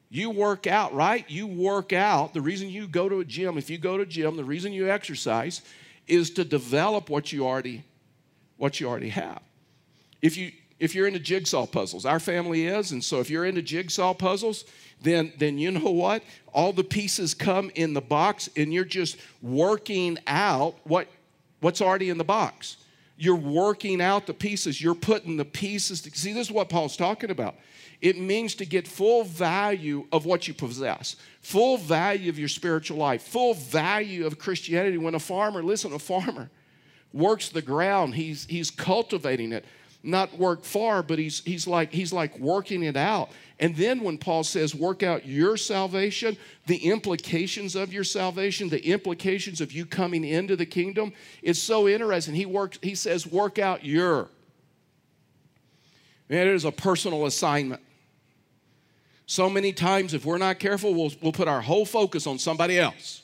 You 0.08 0.30
work 0.30 0.66
out, 0.66 0.94
right? 0.94 1.28
You 1.28 1.46
work 1.46 1.92
out. 1.92 2.32
The 2.32 2.40
reason 2.40 2.70
you 2.70 2.88
go 2.88 3.06
to 3.06 3.20
a 3.20 3.24
gym, 3.24 3.58
if 3.58 3.68
you 3.68 3.76
go 3.76 3.98
to 3.98 4.04
a 4.04 4.06
gym, 4.06 4.36
the 4.36 4.44
reason 4.44 4.72
you 4.72 4.90
exercise 4.90 5.60
is 6.06 6.30
to 6.30 6.44
develop 6.44 7.10
what 7.10 7.32
you 7.32 7.46
already 7.46 7.84
what 8.56 8.80
you 8.80 8.88
already 8.88 9.10
have. 9.10 9.42
If 10.22 10.38
you 10.38 10.52
if 10.78 10.94
you're 10.94 11.06
into 11.06 11.18
jigsaw 11.18 11.66
puzzles, 11.66 12.06
our 12.06 12.20
family 12.20 12.66
is, 12.66 12.92
and 12.92 13.04
so 13.04 13.20
if 13.20 13.28
you're 13.28 13.44
into 13.44 13.60
jigsaw 13.60 14.14
puzzles, 14.14 14.64
then 15.02 15.34
then 15.36 15.58
you 15.58 15.70
know 15.70 15.90
what? 15.90 16.22
All 16.54 16.72
the 16.72 16.84
pieces 16.84 17.34
come 17.34 17.70
in 17.74 17.92
the 17.92 18.00
box 18.00 18.48
and 18.56 18.72
you're 18.72 18.84
just 18.84 19.18
working 19.42 20.18
out 20.26 20.76
what 20.84 21.08
what's 21.60 21.82
already 21.82 22.08
in 22.08 22.16
the 22.16 22.24
box. 22.24 22.78
You're 23.16 23.36
working 23.36 24.00
out 24.00 24.26
the 24.26 24.34
pieces. 24.34 24.80
You're 24.80 24.94
putting 24.94 25.36
the 25.36 25.44
pieces. 25.44 26.02
To, 26.02 26.10
see, 26.10 26.32
this 26.32 26.48
is 26.48 26.52
what 26.52 26.68
Paul's 26.68 26.96
talking 26.96 27.30
about. 27.30 27.56
It 28.02 28.18
means 28.18 28.54
to 28.56 28.66
get 28.66 28.86
full 28.86 29.24
value 29.24 30.06
of 30.12 30.26
what 30.26 30.46
you 30.46 30.52
possess, 30.52 31.16
full 31.40 31.78
value 31.78 32.28
of 32.28 32.38
your 32.38 32.48
spiritual 32.48 32.98
life, 32.98 33.22
full 33.22 33.54
value 33.54 34.26
of 34.26 34.38
Christianity. 34.38 34.98
When 34.98 35.14
a 35.14 35.18
farmer, 35.18 35.62
listen, 35.62 35.92
a 35.94 35.98
farmer 35.98 36.50
works 37.14 37.48
the 37.48 37.62
ground, 37.62 38.14
he's, 38.14 38.44
he's 38.46 38.70
cultivating 38.70 39.52
it 39.52 39.64
not 40.06 40.38
work 40.38 40.64
far, 40.64 41.02
but 41.02 41.18
he's, 41.18 41.42
he's, 41.44 41.66
like, 41.66 41.92
he's 41.92 42.12
like 42.12 42.38
working 42.38 42.82
it 42.84 42.96
out. 42.96 43.30
And 43.58 43.74
then 43.74 44.00
when 44.02 44.18
Paul 44.18 44.44
says, 44.44 44.74
work 44.74 45.02
out 45.02 45.26
your 45.26 45.56
salvation, 45.56 46.36
the 46.66 46.76
implications 46.76 47.74
of 47.74 47.92
your 47.92 48.04
salvation, 48.04 48.68
the 48.68 48.84
implications 48.86 49.60
of 49.60 49.72
you 49.72 49.86
coming 49.86 50.24
into 50.24 50.56
the 50.56 50.66
kingdom, 50.66 51.12
it's 51.42 51.58
so 51.58 51.88
interesting. 51.88 52.34
He, 52.34 52.44
works, 52.44 52.78
he 52.82 52.94
says, 52.94 53.26
work 53.26 53.58
out 53.58 53.84
your. 53.84 54.28
And 56.28 56.38
it 56.38 56.48
is 56.48 56.64
a 56.64 56.72
personal 56.72 57.24
assignment. 57.24 57.80
So 59.24 59.48
many 59.48 59.72
times, 59.72 60.12
if 60.12 60.24
we're 60.24 60.38
not 60.38 60.58
careful, 60.58 60.94
we'll, 60.94 61.12
we'll 61.22 61.32
put 61.32 61.48
our 61.48 61.62
whole 61.62 61.86
focus 61.86 62.26
on 62.26 62.38
somebody 62.38 62.78
else 62.78 63.22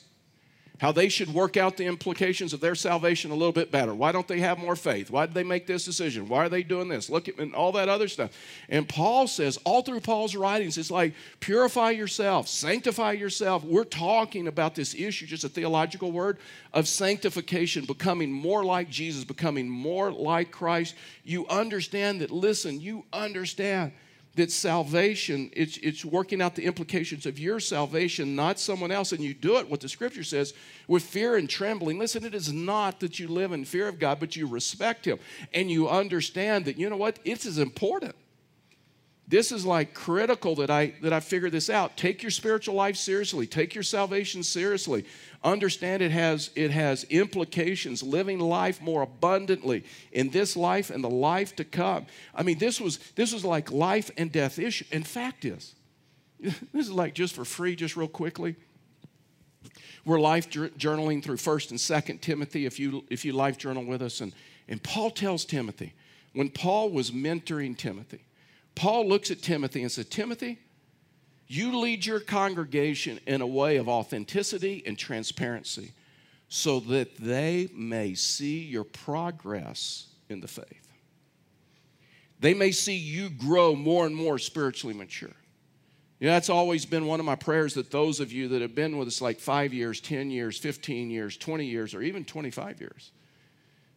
how 0.79 0.91
they 0.91 1.07
should 1.07 1.33
work 1.33 1.55
out 1.55 1.77
the 1.77 1.85
implications 1.85 2.51
of 2.51 2.59
their 2.59 2.75
salvation 2.75 3.31
a 3.31 3.35
little 3.35 3.53
bit 3.53 3.71
better. 3.71 3.93
Why 3.93 4.11
don't 4.11 4.27
they 4.27 4.39
have 4.39 4.57
more 4.57 4.75
faith? 4.75 5.11
Why 5.11 5.25
did 5.25 5.35
they 5.35 5.43
make 5.43 5.67
this 5.67 5.85
decision? 5.85 6.27
Why 6.27 6.45
are 6.45 6.49
they 6.49 6.63
doing 6.63 6.89
this? 6.89 7.09
Look 7.09 7.29
at 7.29 7.37
and 7.37 7.53
all 7.53 7.71
that 7.73 7.89
other 7.89 8.07
stuff. 8.07 8.31
And 8.69 8.89
Paul 8.89 9.27
says, 9.27 9.57
all 9.65 9.83
through 9.83 9.99
Paul's 9.99 10.35
writings, 10.35 10.77
it's 10.77 10.91
like 10.91 11.13
purify 11.39 11.91
yourself, 11.91 12.47
sanctify 12.47 13.13
yourself. 13.13 13.63
We're 13.63 13.83
talking 13.83 14.47
about 14.47 14.73
this 14.75 14.95
issue, 14.95 15.27
just 15.27 15.43
a 15.43 15.49
theological 15.49 16.11
word, 16.11 16.39
of 16.73 16.87
sanctification, 16.87 17.85
becoming 17.85 18.31
more 18.31 18.65
like 18.65 18.89
Jesus, 18.89 19.23
becoming 19.23 19.69
more 19.69 20.11
like 20.11 20.51
Christ. 20.51 20.95
You 21.23 21.47
understand 21.47 22.21
that, 22.21 22.31
listen, 22.31 22.81
you 22.81 23.05
understand 23.13 23.91
that 24.35 24.51
salvation, 24.51 25.51
it's, 25.53 25.77
it's 25.77 26.03
working 26.03 26.41
out 26.41 26.55
the 26.55 26.63
implications 26.63 27.25
of 27.25 27.37
your 27.37 27.59
salvation, 27.59 28.35
not 28.35 28.59
someone 28.59 28.91
else. 28.91 29.11
And 29.11 29.21
you 29.21 29.33
do 29.33 29.57
it, 29.57 29.69
what 29.69 29.79
the 29.79 29.89
scripture 29.89 30.23
says, 30.23 30.53
with 30.87 31.03
fear 31.03 31.35
and 31.37 31.47
trembling. 31.49 31.99
Listen, 31.99 32.25
it 32.25 32.33
is 32.33 32.51
not 32.51 32.99
that 33.01 33.19
you 33.19 33.27
live 33.27 33.51
in 33.51 33.63
fear 33.63 33.87
of 33.87 33.99
God, 33.99 34.19
but 34.19 34.35
you 34.35 34.47
respect 34.47 35.05
Him. 35.05 35.19
And 35.53 35.69
you 35.69 35.87
understand 35.87 36.65
that, 36.65 36.79
you 36.79 36.89
know 36.89 36.97
what, 36.97 37.19
it's 37.23 37.45
as 37.45 37.59
important. 37.59 38.15
This 39.27 39.53
is 39.53 39.65
like 39.65 39.93
critical 39.93 40.55
that 40.55 40.69
I 40.69 40.93
that 41.01 41.13
I 41.13 41.21
figure 41.21 41.49
this 41.49 41.69
out. 41.69 41.95
Take 41.95 42.21
your 42.21 42.29
spiritual 42.29 42.75
life 42.75 42.97
seriously. 42.97 43.47
Take 43.47 43.73
your 43.73 43.83
salvation 43.83 44.43
seriously. 44.43 45.05
Understand 45.43 46.01
it 46.01 46.11
has 46.11 46.49
it 46.55 46.71
has 46.71 47.05
implications. 47.05 48.03
Living 48.03 48.39
life 48.39 48.81
more 48.81 49.01
abundantly 49.01 49.85
in 50.11 50.29
this 50.29 50.57
life 50.57 50.89
and 50.89 51.03
the 51.03 51.09
life 51.09 51.55
to 51.55 51.63
come. 51.63 52.05
I 52.35 52.43
mean, 52.43 52.57
this 52.57 52.81
was 52.81 52.97
this 53.15 53.33
was 53.33 53.45
like 53.45 53.71
life 53.71 54.11
and 54.17 54.29
death 54.29 54.59
issue. 54.59 54.85
In 54.91 55.03
fact, 55.03 55.45
is 55.45 55.73
this 56.39 56.55
is 56.73 56.91
like 56.91 57.15
just 57.15 57.33
for 57.33 57.45
free, 57.45 57.77
just 57.77 57.95
real 57.95 58.09
quickly. 58.09 58.57
We're 60.03 60.19
life 60.19 60.49
journaling 60.49 61.23
through 61.23 61.37
First 61.37 61.71
and 61.71 61.79
Second 61.79 62.21
Timothy. 62.21 62.65
If 62.65 62.77
you 62.77 63.05
if 63.09 63.23
you 63.23 63.31
life 63.31 63.57
journal 63.57 63.85
with 63.85 64.01
us, 64.01 64.19
and 64.19 64.33
and 64.67 64.83
Paul 64.83 65.11
tells 65.11 65.45
Timothy 65.45 65.93
when 66.33 66.49
Paul 66.49 66.89
was 66.89 67.11
mentoring 67.11 67.77
Timothy 67.77 68.25
Paul 68.75 69.07
looks 69.07 69.31
at 69.31 69.41
Timothy 69.41 69.81
and 69.81 69.91
says, 69.91 70.05
Timothy, 70.05 70.59
You 71.47 71.79
lead 71.79 72.05
your 72.05 72.19
congregation 72.19 73.19
in 73.27 73.41
a 73.41 73.47
way 73.47 73.77
of 73.77 73.87
authenticity 73.87 74.83
and 74.85 74.97
transparency 74.97 75.91
so 76.47 76.79
that 76.79 77.17
they 77.17 77.69
may 77.73 78.13
see 78.13 78.59
your 78.59 78.83
progress 78.83 80.07
in 80.29 80.39
the 80.39 80.47
faith. 80.47 80.87
They 82.39 82.53
may 82.53 82.71
see 82.71 82.95
you 82.95 83.29
grow 83.29 83.75
more 83.75 84.05
and 84.05 84.15
more 84.15 84.37
spiritually 84.37 84.93
mature. 84.93 85.31
You 86.19 86.27
know, 86.27 86.33
that's 86.33 86.49
always 86.49 86.85
been 86.85 87.05
one 87.05 87.19
of 87.19 87.25
my 87.25 87.35
prayers 87.35 87.73
that 87.73 87.91
those 87.91 88.19
of 88.19 88.31
you 88.31 88.47
that 88.49 88.61
have 88.61 88.75
been 88.75 88.97
with 88.97 89.07
us 89.07 89.21
like 89.21 89.39
five 89.39 89.73
years, 89.73 89.99
10 89.99 90.31
years, 90.31 90.57
15 90.57 91.09
years, 91.09 91.35
20 91.37 91.65
years, 91.65 91.93
or 91.93 92.01
even 92.01 92.23
25 92.23 92.79
years, 92.79 93.11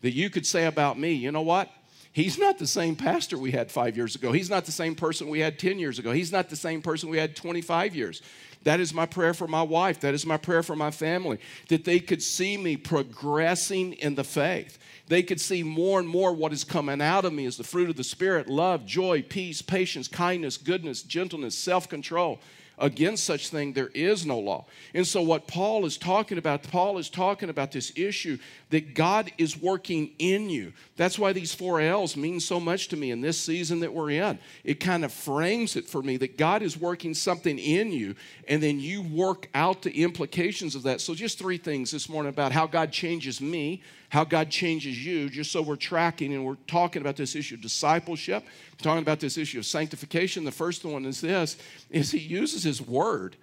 that 0.01 0.13
you 0.13 0.31
could 0.31 0.47
say 0.47 0.67
about 0.67 0.99
me, 0.99 1.13
you 1.13 1.31
know 1.31 1.43
what? 1.43 1.71
He's 2.17 2.39
not 2.39 2.57
the 2.57 2.67
same 2.67 2.97
pastor 2.97 3.37
we 3.37 3.51
had 3.51 3.71
five 3.71 3.95
years 3.95 4.15
ago. 4.15 4.33
He's 4.33 4.49
not 4.49 4.65
the 4.65 4.73
same 4.73 4.95
person 4.95 5.29
we 5.29 5.41
had 5.41 5.59
10 5.59 5.79
years 5.79 5.99
ago. 5.99 6.13
He's 6.13 6.33
not 6.33 6.49
the 6.49 6.57
same 6.57 6.81
person 6.81 7.11
we 7.11 7.19
had 7.19 7.37
25 7.37 7.95
years. 7.95 8.23
That 8.63 8.81
is 8.81 8.95
my 8.95 9.05
prayer 9.05 9.35
for 9.35 9.47
my 9.47 9.63
wife. 9.63 10.01
That 10.01 10.15
is 10.15 10.25
my 10.25 10.39
prayer 10.39 10.63
for 10.63 10.75
my 10.75 10.91
family, 10.91 11.39
that 11.69 11.85
they 11.85 12.01
could 12.01 12.23
see 12.23 12.57
me 12.57 12.79
progressing 12.79 13.93
in 13.93 14.15
the 14.15 14.25
faith. 14.25 14.79
They 15.09 15.23
could 15.23 15.43
see 15.43 15.63
more 15.63 15.99
and 15.99 16.09
more 16.09 16.33
what 16.33 16.55
is 16.55 16.65
coming 16.65 17.03
out 17.03 17.27
of 17.27 17.35
me 17.35 17.45
as 17.45 17.59
the 17.59 17.65
fruit 17.65 17.91
of 17.91 17.97
the 17.97 18.03
Spirit 18.03 18.49
love, 18.49 18.87
joy, 18.87 19.21
peace, 19.21 19.61
patience, 19.61 20.09
kindness, 20.09 20.57
goodness, 20.57 21.03
gentleness, 21.03 21.55
self 21.55 21.87
control. 21.87 22.41
Against 22.79 23.25
such 23.25 23.49
thing, 23.49 23.73
there 23.73 23.91
is 23.95 24.27
no 24.27 24.39
law. 24.39 24.67
And 24.93 25.07
so, 25.07 25.23
what 25.23 25.47
Paul 25.47 25.87
is 25.87 25.97
talking 25.97 26.37
about, 26.37 26.63
Paul 26.63 26.99
is 26.99 27.09
talking 27.09 27.49
about 27.49 27.73
this 27.73 27.91
issue 27.97 28.37
that 28.69 28.93
God 28.93 29.33
is 29.39 29.57
working 29.61 30.11
in 30.19 30.51
you. 30.51 30.75
That's 30.97 31.19
why 31.19 31.33
these 31.33 31.55
four 31.55 31.81
L's 31.81 32.19
mean 32.19 32.39
so 32.39 32.61
much 32.61 32.89
to 32.89 32.97
me 32.97 33.13
in 33.13 33.23
this 33.23 33.41
season 33.41 33.81
that 33.81 33.95
we're 33.95 34.11
in. 34.11 34.39
It 34.63 34.79
kind 34.79 35.07
of 35.07 35.13
frames 35.13 35.75
it 35.77 35.89
for 35.89 36.03
me 36.03 36.19
that 36.19 36.37
God 36.37 36.61
is 36.61 36.79
working 36.79 37.15
something 37.15 37.59
in 37.59 37.93
you, 37.93 38.15
and 38.47 38.63
then 38.63 38.79
you 38.79 39.01
work 39.01 39.49
out 39.55 39.81
the 39.81 40.03
implications 40.03 40.75
of 40.75 40.83
that. 40.83 41.01
So, 41.01 41.15
just 41.15 41.39
three 41.39 41.59
things 41.59 41.91
this 41.91 42.11
morning 42.11 42.29
about 42.29 42.53
how 42.53 42.67
God 42.67 42.93
changes 42.93 43.41
me, 43.41 43.83
how 44.17 44.25
God 44.25 44.49
changes 44.49 45.05
you, 45.05 45.29
just 45.29 45.53
so 45.53 45.61
we're 45.61 45.77
tracking 45.77 46.33
and 46.33 46.43
we're 46.43 46.57
talking 46.67 47.03
about 47.03 47.17
this 47.17 47.37
issue 47.37 47.57
of 47.57 47.61
discipleship, 47.61 48.43
talking 48.79 49.03
about 49.03 49.21
this 49.21 49.37
issue 49.37 49.59
of 49.59 49.67
sanctification. 49.67 50.43
The 50.43 50.51
first 50.51 50.87
one 50.87 51.05
is 51.05 51.21
this 51.21 51.59
is 51.91 52.13
he 52.13 52.21
uses 52.21 52.63
his 52.63 52.81
word. 52.81 53.37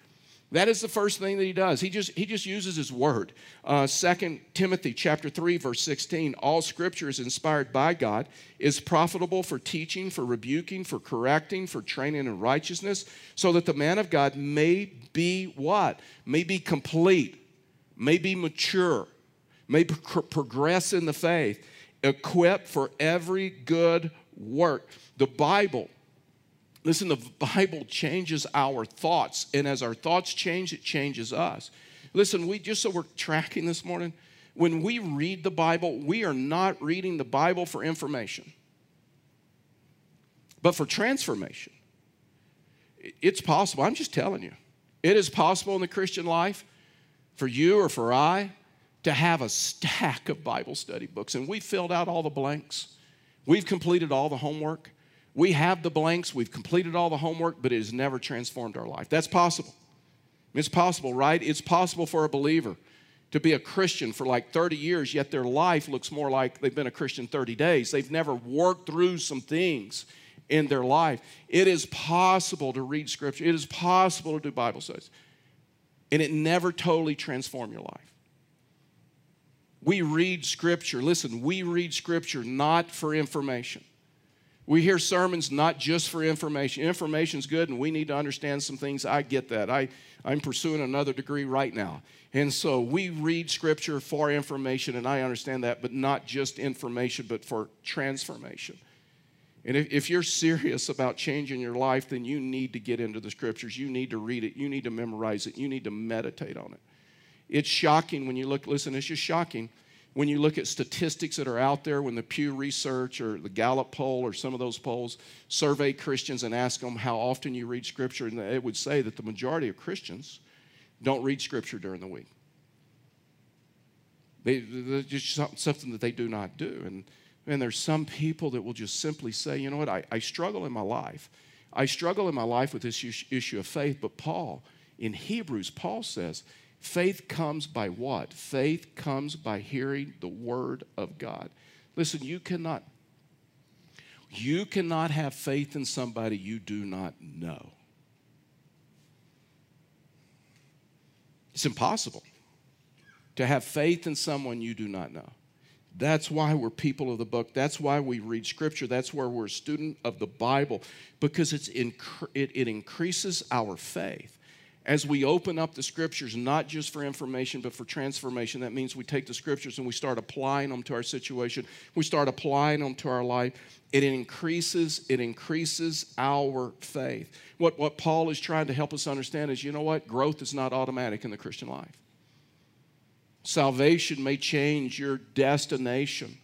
That 0.51 0.67
is 0.67 0.81
the 0.81 0.87
first 0.87 1.19
thing 1.19 1.37
that 1.37 1.43
he 1.43 1.53
does. 1.53 1.79
He 1.79 1.91
just 1.91 2.09
he 2.17 2.25
just 2.25 2.47
uses 2.47 2.75
his 2.75 2.91
word. 2.91 3.33
Uh, 3.63 3.85
Second 3.85 4.41
Timothy 4.55 4.95
chapter 4.95 5.29
three 5.29 5.57
verse 5.57 5.79
sixteen. 5.79 6.33
All 6.39 6.63
Scripture 6.63 7.07
is 7.07 7.19
inspired 7.19 7.71
by 7.71 7.93
God, 7.93 8.27
is 8.57 8.79
profitable 8.79 9.43
for 9.43 9.59
teaching, 9.59 10.09
for 10.09 10.25
rebuking, 10.25 10.85
for 10.85 10.97
correcting, 10.97 11.67
for 11.67 11.83
training 11.83 12.21
in 12.21 12.39
righteousness, 12.39 13.05
so 13.35 13.51
that 13.51 13.67
the 13.67 13.75
man 13.75 13.99
of 13.99 14.09
God 14.09 14.35
may 14.35 14.91
be 15.13 15.53
what? 15.55 15.99
May 16.25 16.43
be 16.43 16.57
complete, 16.57 17.47
may 17.95 18.17
be 18.17 18.33
mature, 18.33 19.07
may 19.67 19.83
pro- 19.83 20.21
progress 20.21 20.93
in 20.93 21.05
the 21.05 21.13
faith, 21.13 21.65
equipped 22.03 22.67
for 22.67 22.91
every 22.99 23.49
good 23.49 24.11
work. 24.35 24.87
The 25.17 25.27
Bible 25.27 25.89
Listen, 26.83 27.07
the 27.07 27.31
Bible 27.39 27.85
changes 27.85 28.45
our 28.53 28.85
thoughts, 28.85 29.47
and 29.53 29.67
as 29.67 29.81
our 29.81 29.93
thoughts 29.93 30.33
change, 30.33 30.73
it 30.73 30.83
changes 30.83 31.31
us. 31.31 31.71
Listen, 32.13 32.47
we 32.47 32.59
just 32.59 32.81
so 32.81 32.89
we're 32.89 33.03
tracking 33.15 33.65
this 33.65 33.85
morning, 33.85 34.13
when 34.53 34.81
we 34.81 34.99
read 34.99 35.43
the 35.43 35.51
Bible, 35.51 35.97
we 35.99 36.25
are 36.25 36.33
not 36.33 36.81
reading 36.81 37.17
the 37.17 37.23
Bible 37.23 37.65
for 37.65 37.83
information, 37.83 38.51
but 40.61 40.75
for 40.75 40.85
transformation. 40.85 41.73
It's 43.21 43.41
possible. 43.41 43.83
I'm 43.83 43.95
just 43.95 44.13
telling 44.13 44.43
you. 44.43 44.53
It 45.01 45.17
is 45.17 45.29
possible 45.29 45.75
in 45.75 45.81
the 45.81 45.87
Christian 45.87 46.25
life 46.25 46.63
for 47.35 47.47
you 47.47 47.79
or 47.79 47.89
for 47.89 48.13
I 48.13 48.51
to 49.03 49.11
have 49.11 49.41
a 49.41 49.49
stack 49.49 50.29
of 50.29 50.43
Bible 50.43 50.75
study 50.75 51.05
books, 51.05 51.35
and 51.35 51.47
we 51.47 51.59
filled 51.59 51.91
out 51.91 52.07
all 52.07 52.23
the 52.23 52.29
blanks. 52.29 52.87
We've 53.45 53.65
completed 53.65 54.11
all 54.11 54.29
the 54.29 54.37
homework. 54.37 54.91
We 55.35 55.53
have 55.53 55.81
the 55.81 55.89
blanks, 55.89 56.35
we've 56.35 56.51
completed 56.51 56.95
all 56.95 57.09
the 57.09 57.17
homework, 57.17 57.61
but 57.61 57.71
it 57.71 57.77
has 57.77 57.91
never 57.91 58.19
transformed 58.19 58.77
our 58.77 58.87
life. 58.87 59.09
That's 59.09 59.27
possible. 59.27 59.73
It's 60.53 60.69
possible, 60.69 61.13
right? 61.13 61.41
It's 61.41 61.61
possible 61.61 62.05
for 62.05 62.23
a 62.23 62.29
believer 62.29 62.75
to 63.31 63.39
be 63.39 63.53
a 63.53 63.59
Christian 63.59 64.13
for 64.13 64.27
like 64.27 64.51
30 64.51 64.75
years, 64.75 65.11
yet 65.11 65.31
their 65.31 65.43
life 65.43 65.87
looks 65.87 66.11
more 66.11 66.29
like 66.29 66.59
they've 66.59 66.75
been 66.75 66.85
a 66.85 66.91
Christian 66.91 67.25
30 67.25 67.55
days. 67.55 67.89
They've 67.89 68.11
never 68.11 68.35
worked 68.35 68.85
through 68.85 69.17
some 69.17 69.41
things 69.41 70.05
in 70.49 70.67
their 70.67 70.83
life. 70.83 71.19
It 71.49 71.67
is 71.67 71.87
possible 71.87 72.71
to 72.73 72.83
read 72.83 73.09
Scripture, 73.09 73.45
it 73.45 73.55
is 73.55 73.65
possible 73.65 74.33
to 74.33 74.39
do 74.39 74.51
Bible 74.51 74.81
studies, 74.81 75.09
and 76.11 76.21
it 76.21 76.31
never 76.31 76.71
totally 76.71 77.15
transform 77.15 77.71
your 77.71 77.81
life. 77.81 78.12
We 79.83 80.01
read 80.01 80.45
Scripture, 80.45 81.01
listen, 81.01 81.41
we 81.41 81.63
read 81.63 81.93
Scripture 81.93 82.43
not 82.43 82.89
for 82.89 83.13
information. 83.13 83.83
We 84.65 84.81
hear 84.81 84.97
sermons 84.97 85.51
not 85.51 85.77
just 85.77 86.09
for 86.09 86.23
information. 86.23 86.83
Information's 86.83 87.47
good 87.47 87.67
and 87.67 87.77
we 87.77 87.91
need 87.91 88.07
to 88.07 88.15
understand 88.15 88.63
some 88.63 88.77
things. 88.77 89.05
I 89.05 89.21
get 89.21 89.49
that. 89.49 89.69
I, 89.69 89.89
I'm 90.23 90.39
pursuing 90.39 90.81
another 90.81 91.11
degree 91.11 91.43
right 91.43 91.73
now. 91.73 92.01
And 92.33 92.51
so 92.51 92.79
we 92.79 93.09
read 93.09 93.51
scripture 93.51 93.99
for 93.99 94.31
information, 94.31 94.95
and 94.95 95.05
I 95.05 95.21
understand 95.21 95.63
that, 95.65 95.81
but 95.81 95.93
not 95.93 96.25
just 96.25 96.57
information, 96.57 97.27
but 97.27 97.45
for 97.45 97.69
transformation. 97.83 98.77
And 99.65 99.77
if, 99.77 99.91
if 99.91 100.09
you're 100.09 100.23
serious 100.23 100.89
about 100.89 101.15
changing 101.15 101.61
your 101.61 101.75
life, 101.75 102.09
then 102.09 102.25
you 102.25 102.39
need 102.39 102.73
to 102.73 102.79
get 102.79 102.99
into 102.99 103.19
the 103.19 103.29
scriptures. 103.29 103.77
You 103.77 103.89
need 103.89 104.09
to 104.09 104.17
read 104.17 104.43
it. 104.43 104.57
You 104.57 104.67
need 104.67 104.85
to 104.85 104.89
memorize 104.89 105.45
it. 105.45 105.57
You 105.57 105.67
need 105.67 105.83
to 105.83 105.91
meditate 105.91 106.57
on 106.57 106.73
it. 106.73 106.79
It's 107.49 107.69
shocking 107.69 108.25
when 108.27 108.35
you 108.35 108.47
look, 108.47 108.67
listen, 108.67 108.95
it's 108.95 109.07
just 109.07 109.21
shocking 109.21 109.69
when 110.13 110.27
you 110.27 110.39
look 110.39 110.57
at 110.57 110.67
statistics 110.67 111.37
that 111.37 111.47
are 111.47 111.57
out 111.57 111.83
there, 111.83 112.01
when 112.01 112.15
the 112.15 112.23
Pew 112.23 112.53
Research 112.53 113.19
or 113.19 113.39
the 113.39 113.49
Gallup 113.49 113.91
poll 113.91 114.21
or 114.21 114.31
some 114.31 114.53
of 114.53 114.59
those 114.59 114.77
polls 114.77 115.17
survey 115.47 115.91
Christians 115.91 116.43
and 116.43 116.53
ask 116.53 116.79
them 116.79 116.95
how 116.95 117.17
often 117.17 117.55
you 117.55 117.65
read 117.65 117.85
Scripture, 117.85 118.27
and 118.27 118.39
it 118.39 118.63
would 118.63 118.77
say 118.77 119.01
that 119.01 119.15
the 119.15 119.23
majority 119.23 119.69
of 119.69 119.77
Christians 119.77 120.39
don't 121.01 121.23
read 121.23 121.41
Scripture 121.41 121.79
during 121.79 121.99
the 121.99 122.07
week. 122.07 122.27
They, 124.43 124.57
are 124.57 125.01
just 125.01 125.35
something 125.57 125.91
that 125.91 126.01
they 126.01 126.11
do 126.11 126.27
not 126.27 126.57
do. 126.57 126.83
And, 126.85 127.05
and 127.47 127.61
there's 127.61 127.79
some 127.79 128.05
people 128.05 128.51
that 128.51 128.61
will 128.61 128.73
just 128.73 128.99
simply 128.99 129.31
say, 129.31 129.57
you 129.57 129.69
know 129.69 129.77
what, 129.77 129.89
I, 129.89 130.03
I 130.11 130.19
struggle 130.19 130.65
in 130.65 130.71
my 130.71 130.81
life. 130.81 131.29
I 131.71 131.85
struggle 131.85 132.29
in 132.29 132.35
my 132.35 132.43
life 132.43 132.71
with 132.73 132.83
this 132.83 133.03
issue 133.31 133.57
of 133.57 133.65
faith, 133.65 133.97
but 133.99 134.15
Paul, 134.17 134.63
in 134.99 135.13
Hebrews, 135.13 135.71
Paul 135.71 136.03
says, 136.03 136.43
Faith 136.83 137.29
comes 137.29 137.65
by 137.65 137.87
what? 137.87 138.33
Faith 138.33 138.93
comes 138.93 139.37
by 139.37 139.59
hearing 139.59 140.13
the 140.19 140.27
word 140.27 140.83
of 140.97 141.17
God. 141.17 141.49
Listen, 141.95 142.21
you 142.21 142.41
cannot 142.41 142.83
you 144.29 144.65
cannot 144.65 145.09
have 145.09 145.33
faith 145.33 145.75
in 145.75 145.85
somebody 145.85 146.37
you 146.37 146.59
do 146.59 146.83
not 146.83 147.13
know. 147.21 147.69
It's 151.53 151.65
impossible 151.65 152.23
to 153.37 153.45
have 153.45 153.63
faith 153.63 154.05
in 154.05 154.15
someone 154.15 154.59
you 154.59 154.73
do 154.73 154.87
not 154.87 155.13
know. 155.13 155.29
That's 155.95 156.29
why 156.29 156.53
we're 156.53 156.69
people 156.69 157.11
of 157.11 157.17
the 157.17 157.25
book. 157.25 157.53
That's 157.53 157.79
why 157.79 158.01
we 158.01 158.19
read 158.19 158.45
scripture. 158.45 158.87
That's 158.87 159.13
where 159.13 159.29
we're 159.29 159.45
a 159.45 159.49
student 159.49 159.97
of 160.03 160.19
the 160.19 160.27
Bible 160.27 160.81
because 161.21 161.53
it's 161.53 161.69
inc- 161.69 162.27
it, 162.33 162.51
it 162.53 162.67
increases 162.67 163.43
our 163.51 163.77
faith 163.77 164.37
as 164.85 165.05
we 165.05 165.23
open 165.23 165.57
up 165.57 165.73
the 165.73 165.83
scriptures, 165.83 166.35
not 166.35 166.67
just 166.67 166.91
for 166.91 167.03
information, 167.03 167.61
but 167.61 167.73
for 167.73 167.85
transformation, 167.85 168.61
that 168.61 168.73
means 168.73 168.95
we 168.95 169.03
take 169.03 169.25
the 169.25 169.33
scriptures 169.33 169.77
and 169.77 169.87
we 169.87 169.93
start 169.93 170.17
applying 170.17 170.69
them 170.69 170.83
to 170.83 170.93
our 170.93 171.03
situation. 171.03 171.65
We 171.95 172.03
start 172.03 172.27
applying 172.27 172.81
them 172.81 172.93
to 172.95 173.09
our 173.09 173.23
life. 173.23 173.53
It 173.93 174.03
increases, 174.03 175.05
it 175.07 175.21
increases 175.21 176.13
our 176.17 176.73
faith. 176.81 177.31
What, 177.59 177.79
what 177.79 177.97
Paul 177.97 178.29
is 178.29 178.39
trying 178.39 178.67
to 178.67 178.73
help 178.73 178.93
us 178.93 179.07
understand 179.07 179.51
is 179.51 179.63
you 179.63 179.71
know 179.71 179.81
what? 179.81 180.05
Growth 180.05 180.41
is 180.41 180.53
not 180.53 180.73
automatic 180.73 181.23
in 181.23 181.31
the 181.31 181.37
Christian 181.37 181.69
life. 181.69 181.97
Salvation 183.43 184.21
may 184.21 184.35
change 184.35 184.99
your 184.99 185.17
destination. 185.17 186.37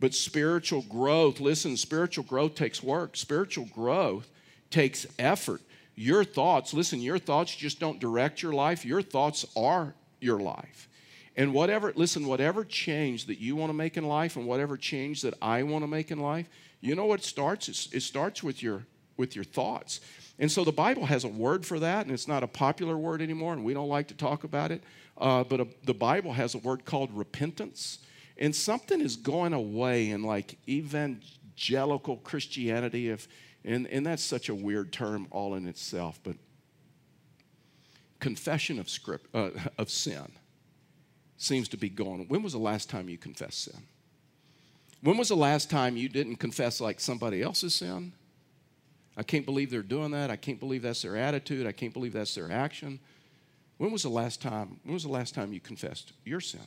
But 0.00 0.14
spiritual 0.14 0.82
growth, 0.82 1.40
listen, 1.40 1.76
spiritual 1.76 2.24
growth 2.24 2.54
takes 2.54 2.82
work. 2.82 3.16
Spiritual 3.16 3.66
growth 3.66 4.28
takes 4.70 5.06
effort 5.18 5.60
your 5.98 6.22
thoughts, 6.22 6.72
listen, 6.72 7.00
your 7.00 7.18
thoughts 7.18 7.54
just 7.54 7.80
don't 7.80 7.98
direct 7.98 8.40
your 8.40 8.52
life, 8.52 8.84
your 8.84 9.02
thoughts 9.02 9.44
are 9.56 9.94
your 10.20 10.38
life. 10.38 10.88
And 11.36 11.52
whatever, 11.52 11.92
listen, 11.96 12.26
whatever 12.26 12.64
change 12.64 13.26
that 13.26 13.38
you 13.38 13.56
want 13.56 13.70
to 13.70 13.74
make 13.74 13.96
in 13.96 14.04
life 14.04 14.36
and 14.36 14.46
whatever 14.46 14.76
change 14.76 15.22
that 15.22 15.34
I 15.42 15.64
want 15.64 15.82
to 15.82 15.88
make 15.88 16.10
in 16.10 16.20
life, 16.20 16.48
you 16.80 16.94
know 16.94 17.06
what 17.06 17.24
starts? 17.24 17.68
it 17.92 18.00
starts 18.00 18.42
with 18.42 18.62
your 18.62 18.86
with 19.16 19.34
your 19.34 19.44
thoughts. 19.44 20.00
And 20.38 20.50
so 20.50 20.62
the 20.62 20.70
Bible 20.70 21.06
has 21.06 21.24
a 21.24 21.28
word 21.28 21.66
for 21.66 21.80
that, 21.80 22.06
and 22.06 22.14
it's 22.14 22.28
not 22.28 22.44
a 22.44 22.46
popular 22.46 22.96
word 22.96 23.20
anymore, 23.20 23.52
and 23.52 23.64
we 23.64 23.74
don't 23.74 23.88
like 23.88 24.06
to 24.08 24.14
talk 24.14 24.44
about 24.44 24.70
it. 24.70 24.84
Uh, 25.16 25.42
but 25.42 25.58
a, 25.58 25.66
the 25.84 25.94
Bible 25.94 26.32
has 26.34 26.54
a 26.54 26.58
word 26.58 26.84
called 26.84 27.10
repentance. 27.12 27.98
And 28.36 28.54
something 28.54 29.00
is 29.00 29.16
going 29.16 29.52
away 29.52 30.10
in 30.10 30.22
like 30.22 30.58
evangelical 30.68 32.18
Christianity, 32.18 33.08
if 33.08 33.26
and, 33.64 33.86
and 33.88 34.06
that's 34.06 34.22
such 34.22 34.48
a 34.48 34.54
weird 34.54 34.92
term 34.92 35.26
all 35.30 35.54
in 35.54 35.66
itself, 35.66 36.20
but 36.22 36.36
confession 38.20 38.78
of, 38.78 38.88
script, 38.88 39.26
uh, 39.34 39.50
of 39.78 39.90
sin 39.90 40.32
seems 41.36 41.68
to 41.68 41.76
be 41.76 41.88
gone. 41.88 42.26
When 42.28 42.42
was 42.42 42.52
the 42.52 42.58
last 42.58 42.90
time 42.90 43.08
you 43.08 43.18
confessed 43.18 43.64
sin? 43.64 43.82
When 45.02 45.16
was 45.16 45.28
the 45.28 45.36
last 45.36 45.70
time 45.70 45.96
you 45.96 46.08
didn't 46.08 46.36
confess 46.36 46.80
like 46.80 46.98
somebody 46.98 47.42
else's 47.42 47.74
sin? 47.74 48.12
I 49.16 49.22
can't 49.22 49.44
believe 49.44 49.70
they're 49.70 49.82
doing 49.82 50.10
that. 50.12 50.30
I 50.30 50.36
can't 50.36 50.58
believe 50.58 50.82
that's 50.82 51.02
their 51.02 51.16
attitude. 51.16 51.66
I 51.66 51.72
can't 51.72 51.92
believe 51.92 52.12
that's 52.12 52.34
their 52.34 52.50
action. 52.50 52.98
When 53.76 53.92
was 53.92 54.02
the 54.02 54.08
last 54.08 54.42
time? 54.42 54.80
When 54.82 54.94
was 54.94 55.04
the 55.04 55.08
last 55.08 55.34
time 55.34 55.52
you 55.52 55.60
confessed 55.60 56.12
your 56.24 56.40
sin? 56.40 56.60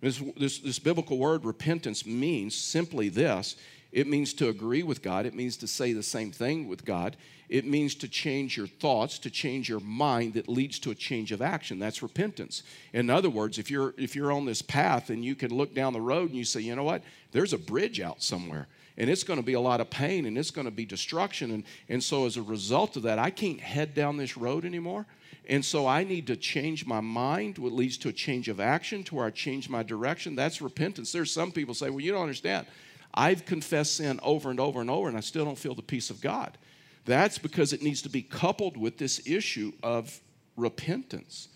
This, 0.00 0.22
this, 0.36 0.58
this 0.58 0.78
biblical 0.78 1.18
word 1.18 1.44
repentance 1.44 2.04
means 2.04 2.54
simply 2.54 3.08
this 3.08 3.56
it 3.92 4.06
means 4.06 4.32
to 4.34 4.48
agree 4.48 4.82
with 4.82 5.02
God. 5.02 5.26
It 5.26 5.34
means 5.34 5.56
to 5.58 5.66
say 5.66 5.92
the 5.92 6.02
same 6.02 6.32
thing 6.32 6.66
with 6.66 6.84
God. 6.84 7.16
It 7.50 7.66
means 7.66 7.94
to 7.96 8.08
change 8.08 8.56
your 8.56 8.66
thoughts, 8.66 9.18
to 9.20 9.30
change 9.30 9.68
your 9.68 9.80
mind 9.80 10.34
that 10.34 10.48
leads 10.48 10.78
to 10.80 10.90
a 10.90 10.94
change 10.94 11.32
of 11.32 11.42
action. 11.42 11.78
That's 11.78 12.02
repentance. 12.02 12.62
In 12.94 13.10
other 13.10 13.28
words, 13.28 13.58
if 13.58 13.70
you're 13.70 13.94
if 13.98 14.16
you're 14.16 14.32
on 14.32 14.46
this 14.46 14.62
path 14.62 15.10
and 15.10 15.22
you 15.22 15.34
can 15.34 15.54
look 15.54 15.74
down 15.74 15.92
the 15.92 16.00
road 16.00 16.30
and 16.30 16.38
you 16.38 16.44
say, 16.44 16.60
you 16.60 16.74
know 16.74 16.84
what, 16.84 17.02
there's 17.32 17.52
a 17.52 17.58
bridge 17.58 18.00
out 18.00 18.22
somewhere. 18.22 18.68
And 18.96 19.10
it's 19.10 19.22
going 19.22 19.38
to 19.38 19.44
be 19.44 19.54
a 19.54 19.60
lot 19.60 19.80
of 19.80 19.90
pain 19.90 20.24
and 20.26 20.38
it's 20.38 20.50
going 20.50 20.64
to 20.66 20.70
be 20.70 20.86
destruction. 20.86 21.50
And, 21.50 21.64
and 21.88 22.02
so 22.02 22.24
as 22.24 22.36
a 22.36 22.42
result 22.42 22.96
of 22.96 23.02
that, 23.02 23.18
I 23.18 23.30
can't 23.30 23.60
head 23.60 23.94
down 23.94 24.16
this 24.16 24.36
road 24.36 24.64
anymore. 24.64 25.06
And 25.48 25.64
so 25.64 25.86
I 25.86 26.04
need 26.04 26.26
to 26.28 26.36
change 26.36 26.86
my 26.86 27.00
mind, 27.00 27.58
what 27.58 27.72
leads 27.72 27.98
to 27.98 28.08
a 28.08 28.12
change 28.12 28.48
of 28.48 28.60
action, 28.60 29.02
to 29.04 29.16
where 29.16 29.26
I 29.26 29.30
change 29.30 29.68
my 29.68 29.82
direction. 29.82 30.36
That's 30.36 30.62
repentance. 30.62 31.10
There's 31.10 31.32
some 31.32 31.52
people 31.52 31.74
say, 31.74 31.90
well, 31.90 32.00
you 32.00 32.12
don't 32.12 32.22
understand. 32.22 32.66
I've 33.14 33.44
confessed 33.44 33.96
sin 33.96 34.20
over 34.22 34.50
and 34.50 34.60
over 34.60 34.80
and 34.80 34.90
over, 34.90 35.08
and 35.08 35.16
I 35.16 35.20
still 35.20 35.44
don't 35.44 35.58
feel 35.58 35.74
the 35.74 35.82
peace 35.82 36.10
of 36.10 36.20
God. 36.20 36.56
That's 37.04 37.38
because 37.38 37.72
it 37.72 37.82
needs 37.82 38.02
to 38.02 38.08
be 38.08 38.22
coupled 38.22 38.76
with 38.76 38.98
this 38.98 39.26
issue 39.26 39.72
of 39.82 40.20
repentance. 40.56 41.48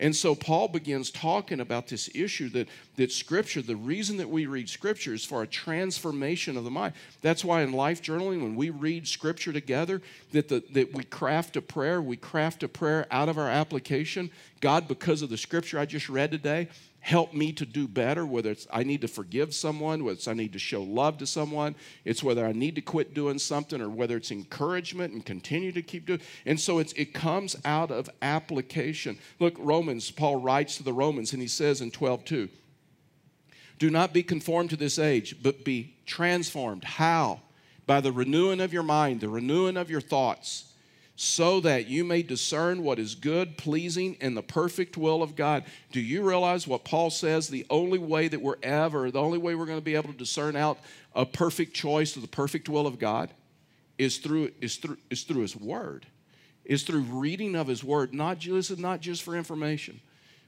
And 0.00 0.16
so 0.16 0.34
Paul 0.34 0.68
begins 0.68 1.10
talking 1.10 1.60
about 1.60 1.86
this 1.86 2.08
issue 2.14 2.48
that, 2.50 2.68
that 2.96 3.12
Scripture, 3.12 3.60
the 3.60 3.76
reason 3.76 4.16
that 4.16 4.30
we 4.30 4.46
read 4.46 4.70
Scripture 4.70 5.12
is 5.12 5.26
for 5.26 5.42
a 5.42 5.46
transformation 5.46 6.56
of 6.56 6.64
the 6.64 6.70
mind. 6.70 6.94
That's 7.20 7.44
why 7.44 7.60
in 7.60 7.72
life 7.72 8.02
journaling, 8.02 8.42
when 8.42 8.56
we 8.56 8.70
read 8.70 9.06
Scripture 9.06 9.52
together, 9.52 10.00
that, 10.32 10.48
the, 10.48 10.64
that 10.72 10.94
we 10.94 11.04
craft 11.04 11.56
a 11.56 11.62
prayer, 11.62 12.00
we 12.00 12.16
craft 12.16 12.62
a 12.62 12.68
prayer 12.68 13.06
out 13.10 13.28
of 13.28 13.36
our 13.36 13.50
application. 13.50 14.30
God, 14.62 14.88
because 14.88 15.20
of 15.20 15.28
the 15.28 15.36
Scripture 15.36 15.78
I 15.78 15.84
just 15.84 16.08
read 16.08 16.30
today, 16.30 16.68
help 17.00 17.32
me 17.32 17.52
to 17.52 17.66
do 17.66 17.88
better, 17.88 18.24
whether 18.26 18.50
it's 18.50 18.66
I 18.70 18.82
need 18.82 19.00
to 19.00 19.08
forgive 19.08 19.54
someone, 19.54 20.04
whether 20.04 20.16
it's 20.16 20.28
I 20.28 20.34
need 20.34 20.52
to 20.52 20.58
show 20.58 20.82
love 20.82 21.18
to 21.18 21.26
someone, 21.26 21.74
it's 22.04 22.22
whether 22.22 22.46
I 22.46 22.52
need 22.52 22.74
to 22.76 22.82
quit 22.82 23.14
doing 23.14 23.38
something, 23.38 23.80
or 23.80 23.88
whether 23.88 24.16
it's 24.16 24.30
encouragement 24.30 25.14
and 25.14 25.24
continue 25.24 25.72
to 25.72 25.82
keep 25.82 26.06
doing. 26.06 26.20
And 26.46 26.60
so 26.60 26.78
it's, 26.78 26.92
it 26.92 27.14
comes 27.14 27.56
out 27.64 27.90
of 27.90 28.10
application. 28.22 29.18
Look, 29.38 29.54
Romans, 29.58 30.10
Paul 30.10 30.36
writes 30.36 30.76
to 30.76 30.82
the 30.82 30.92
Romans, 30.92 31.32
and 31.32 31.42
he 31.42 31.48
says 31.48 31.80
in 31.80 31.90
12 31.90 32.24
2, 32.24 32.48
do 33.78 33.88
not 33.88 34.12
be 34.12 34.22
conformed 34.22 34.68
to 34.70 34.76
this 34.76 34.98
age, 34.98 35.42
but 35.42 35.64
be 35.64 35.94
transformed. 36.04 36.84
How? 36.84 37.40
By 37.86 38.02
the 38.02 38.12
renewing 38.12 38.60
of 38.60 38.74
your 38.74 38.82
mind, 38.82 39.22
the 39.22 39.28
renewing 39.30 39.78
of 39.78 39.90
your 39.90 40.02
thoughts 40.02 40.69
so 41.22 41.60
that 41.60 41.86
you 41.86 42.02
may 42.02 42.22
discern 42.22 42.82
what 42.82 42.98
is 42.98 43.14
good, 43.14 43.58
pleasing, 43.58 44.16
and 44.22 44.34
the 44.34 44.42
perfect 44.42 44.96
will 44.96 45.22
of 45.22 45.36
God. 45.36 45.64
Do 45.92 46.00
you 46.00 46.26
realize 46.26 46.66
what 46.66 46.82
Paul 46.82 47.10
says? 47.10 47.46
The 47.46 47.66
only 47.68 47.98
way 47.98 48.28
that 48.28 48.40
we're 48.40 48.56
ever, 48.62 49.10
the 49.10 49.20
only 49.20 49.36
way 49.36 49.54
we're 49.54 49.66
going 49.66 49.76
to 49.76 49.84
be 49.84 49.96
able 49.96 50.12
to 50.12 50.18
discern 50.18 50.56
out 50.56 50.78
a 51.14 51.26
perfect 51.26 51.74
choice 51.74 52.16
of 52.16 52.22
the 52.22 52.28
perfect 52.28 52.70
will 52.70 52.86
of 52.86 52.98
God 52.98 53.28
is 53.98 54.16
through, 54.16 54.52
is 54.62 54.76
through, 54.76 54.96
is 55.10 55.24
through 55.24 55.42
His 55.42 55.54
Word, 55.54 56.06
is 56.64 56.84
through 56.84 57.02
reading 57.02 57.54
of 57.54 57.66
His 57.66 57.84
Word. 57.84 58.14
Not 58.14 58.38
just, 58.38 58.78
not 58.78 59.02
just 59.02 59.22
for 59.22 59.36
information, 59.36 60.00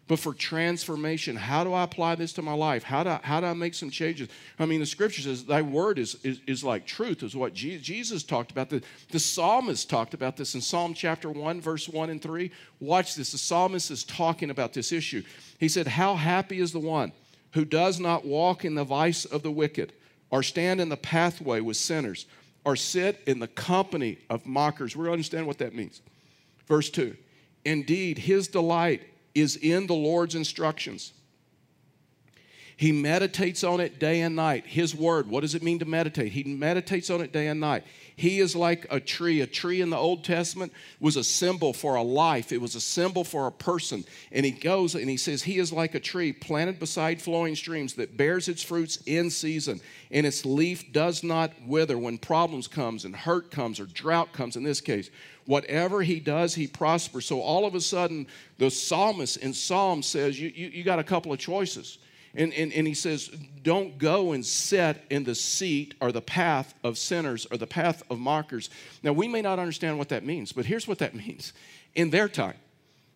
but 0.08 0.18
for 0.18 0.34
transformation. 0.34 1.36
How 1.36 1.64
do 1.64 1.72
I 1.72 1.84
apply 1.84 2.16
this 2.16 2.32
to 2.34 2.42
my 2.42 2.52
life? 2.52 2.82
How 2.82 3.04
do 3.04 3.10
I, 3.10 3.20
how 3.22 3.40
do 3.40 3.46
I 3.46 3.54
make 3.54 3.74
some 3.74 3.90
changes? 3.90 4.28
I 4.58 4.66
mean, 4.66 4.80
the 4.80 4.86
scripture 4.86 5.22
says, 5.22 5.44
Thy 5.44 5.62
word 5.62 5.98
is, 5.98 6.16
is, 6.24 6.40
is 6.46 6.64
like 6.64 6.86
truth, 6.86 7.22
is 7.22 7.36
what 7.36 7.54
Jesus 7.54 8.22
talked 8.22 8.50
about. 8.50 8.68
The, 8.68 8.82
the 9.10 9.20
psalmist 9.20 9.88
talked 9.88 10.12
about 10.12 10.36
this 10.36 10.54
in 10.54 10.60
Psalm 10.60 10.92
chapter 10.92 11.30
1, 11.30 11.60
verse 11.60 11.88
1 11.88 12.10
and 12.10 12.20
3. 12.20 12.50
Watch 12.80 13.14
this. 13.14 13.32
The 13.32 13.38
psalmist 13.38 13.90
is 13.90 14.04
talking 14.04 14.50
about 14.50 14.72
this 14.72 14.92
issue. 14.92 15.22
He 15.58 15.68
said, 15.68 15.86
How 15.86 16.16
happy 16.16 16.58
is 16.58 16.72
the 16.72 16.80
one 16.80 17.12
who 17.52 17.64
does 17.64 18.00
not 18.00 18.24
walk 18.24 18.64
in 18.64 18.74
the 18.74 18.84
vice 18.84 19.24
of 19.24 19.42
the 19.42 19.50
wicked, 19.50 19.92
or 20.30 20.42
stand 20.42 20.80
in 20.80 20.88
the 20.88 20.96
pathway 20.96 21.60
with 21.60 21.76
sinners, 21.76 22.26
or 22.64 22.76
sit 22.76 23.20
in 23.26 23.38
the 23.38 23.48
company 23.48 24.18
of 24.30 24.46
mockers. 24.46 24.96
We 24.96 25.10
understand 25.10 25.46
what 25.46 25.58
that 25.58 25.74
means. 25.74 26.02
Verse 26.66 26.90
2 26.90 27.16
Indeed, 27.64 28.18
his 28.18 28.48
delight 28.48 29.02
is 29.34 29.56
in 29.56 29.86
the 29.86 29.94
Lord's 29.94 30.34
instructions. 30.34 31.12
He 32.82 32.90
meditates 32.90 33.62
on 33.62 33.78
it 33.80 34.00
day 34.00 34.22
and 34.22 34.34
night. 34.34 34.66
His 34.66 34.92
word, 34.92 35.28
what 35.28 35.42
does 35.42 35.54
it 35.54 35.62
mean 35.62 35.78
to 35.78 35.84
meditate? 35.84 36.32
He 36.32 36.42
meditates 36.42 37.10
on 37.10 37.20
it 37.20 37.32
day 37.32 37.46
and 37.46 37.60
night. 37.60 37.84
He 38.16 38.40
is 38.40 38.56
like 38.56 38.86
a 38.90 38.98
tree. 38.98 39.40
A 39.40 39.46
tree 39.46 39.80
in 39.80 39.90
the 39.90 39.96
Old 39.96 40.24
Testament 40.24 40.72
was 40.98 41.16
a 41.16 41.22
symbol 41.22 41.72
for 41.72 41.94
a 41.94 42.02
life, 42.02 42.50
it 42.50 42.60
was 42.60 42.74
a 42.74 42.80
symbol 42.80 43.22
for 43.22 43.46
a 43.46 43.52
person. 43.52 44.04
And 44.32 44.44
he 44.44 44.50
goes 44.50 44.96
and 44.96 45.08
he 45.08 45.16
says, 45.16 45.44
He 45.44 45.58
is 45.58 45.72
like 45.72 45.94
a 45.94 46.00
tree 46.00 46.32
planted 46.32 46.78
beside 46.78 47.22
flowing 47.22 47.54
streams 47.54 47.94
that 47.94 48.16
bears 48.16 48.48
its 48.48 48.62
fruits 48.62 48.98
in 49.06 49.30
season, 49.30 49.80
and 50.10 50.26
its 50.26 50.44
leaf 50.44 50.92
does 50.92 51.22
not 51.22 51.52
wither 51.66 51.96
when 51.96 52.18
problems 52.18 52.66
comes 52.66 53.04
and 53.04 53.14
hurt 53.14 53.50
comes 53.50 53.78
or 53.78 53.86
drought 53.86 54.32
comes 54.32 54.56
in 54.56 54.64
this 54.64 54.80
case. 54.80 55.08
Whatever 55.46 56.02
he 56.02 56.20
does, 56.20 56.54
he 56.54 56.66
prospers. 56.66 57.26
So 57.26 57.40
all 57.40 57.66
of 57.66 57.74
a 57.74 57.80
sudden, 57.80 58.26
the 58.58 58.70
psalmist 58.70 59.38
in 59.38 59.52
Psalm 59.52 60.02
says, 60.02 60.40
You, 60.40 60.52
you, 60.54 60.68
you 60.68 60.84
got 60.84 60.98
a 60.98 61.04
couple 61.04 61.32
of 61.32 61.38
choices. 61.38 61.98
And, 62.34 62.52
and, 62.54 62.72
and 62.72 62.86
he 62.86 62.94
says, 62.94 63.28
Don't 63.62 63.98
go 63.98 64.32
and 64.32 64.44
sit 64.44 65.02
in 65.10 65.24
the 65.24 65.34
seat 65.34 65.94
or 66.00 66.12
the 66.12 66.22
path 66.22 66.74
of 66.84 66.96
sinners 66.96 67.46
or 67.50 67.56
the 67.56 67.66
path 67.66 68.02
of 68.10 68.18
mockers. 68.18 68.70
Now, 69.02 69.12
we 69.12 69.28
may 69.28 69.42
not 69.42 69.58
understand 69.58 69.98
what 69.98 70.08
that 70.10 70.24
means, 70.24 70.52
but 70.52 70.64
here's 70.64 70.86
what 70.86 70.98
that 70.98 71.14
means. 71.26 71.52
In 71.94 72.10
their 72.10 72.28
time, 72.28 72.56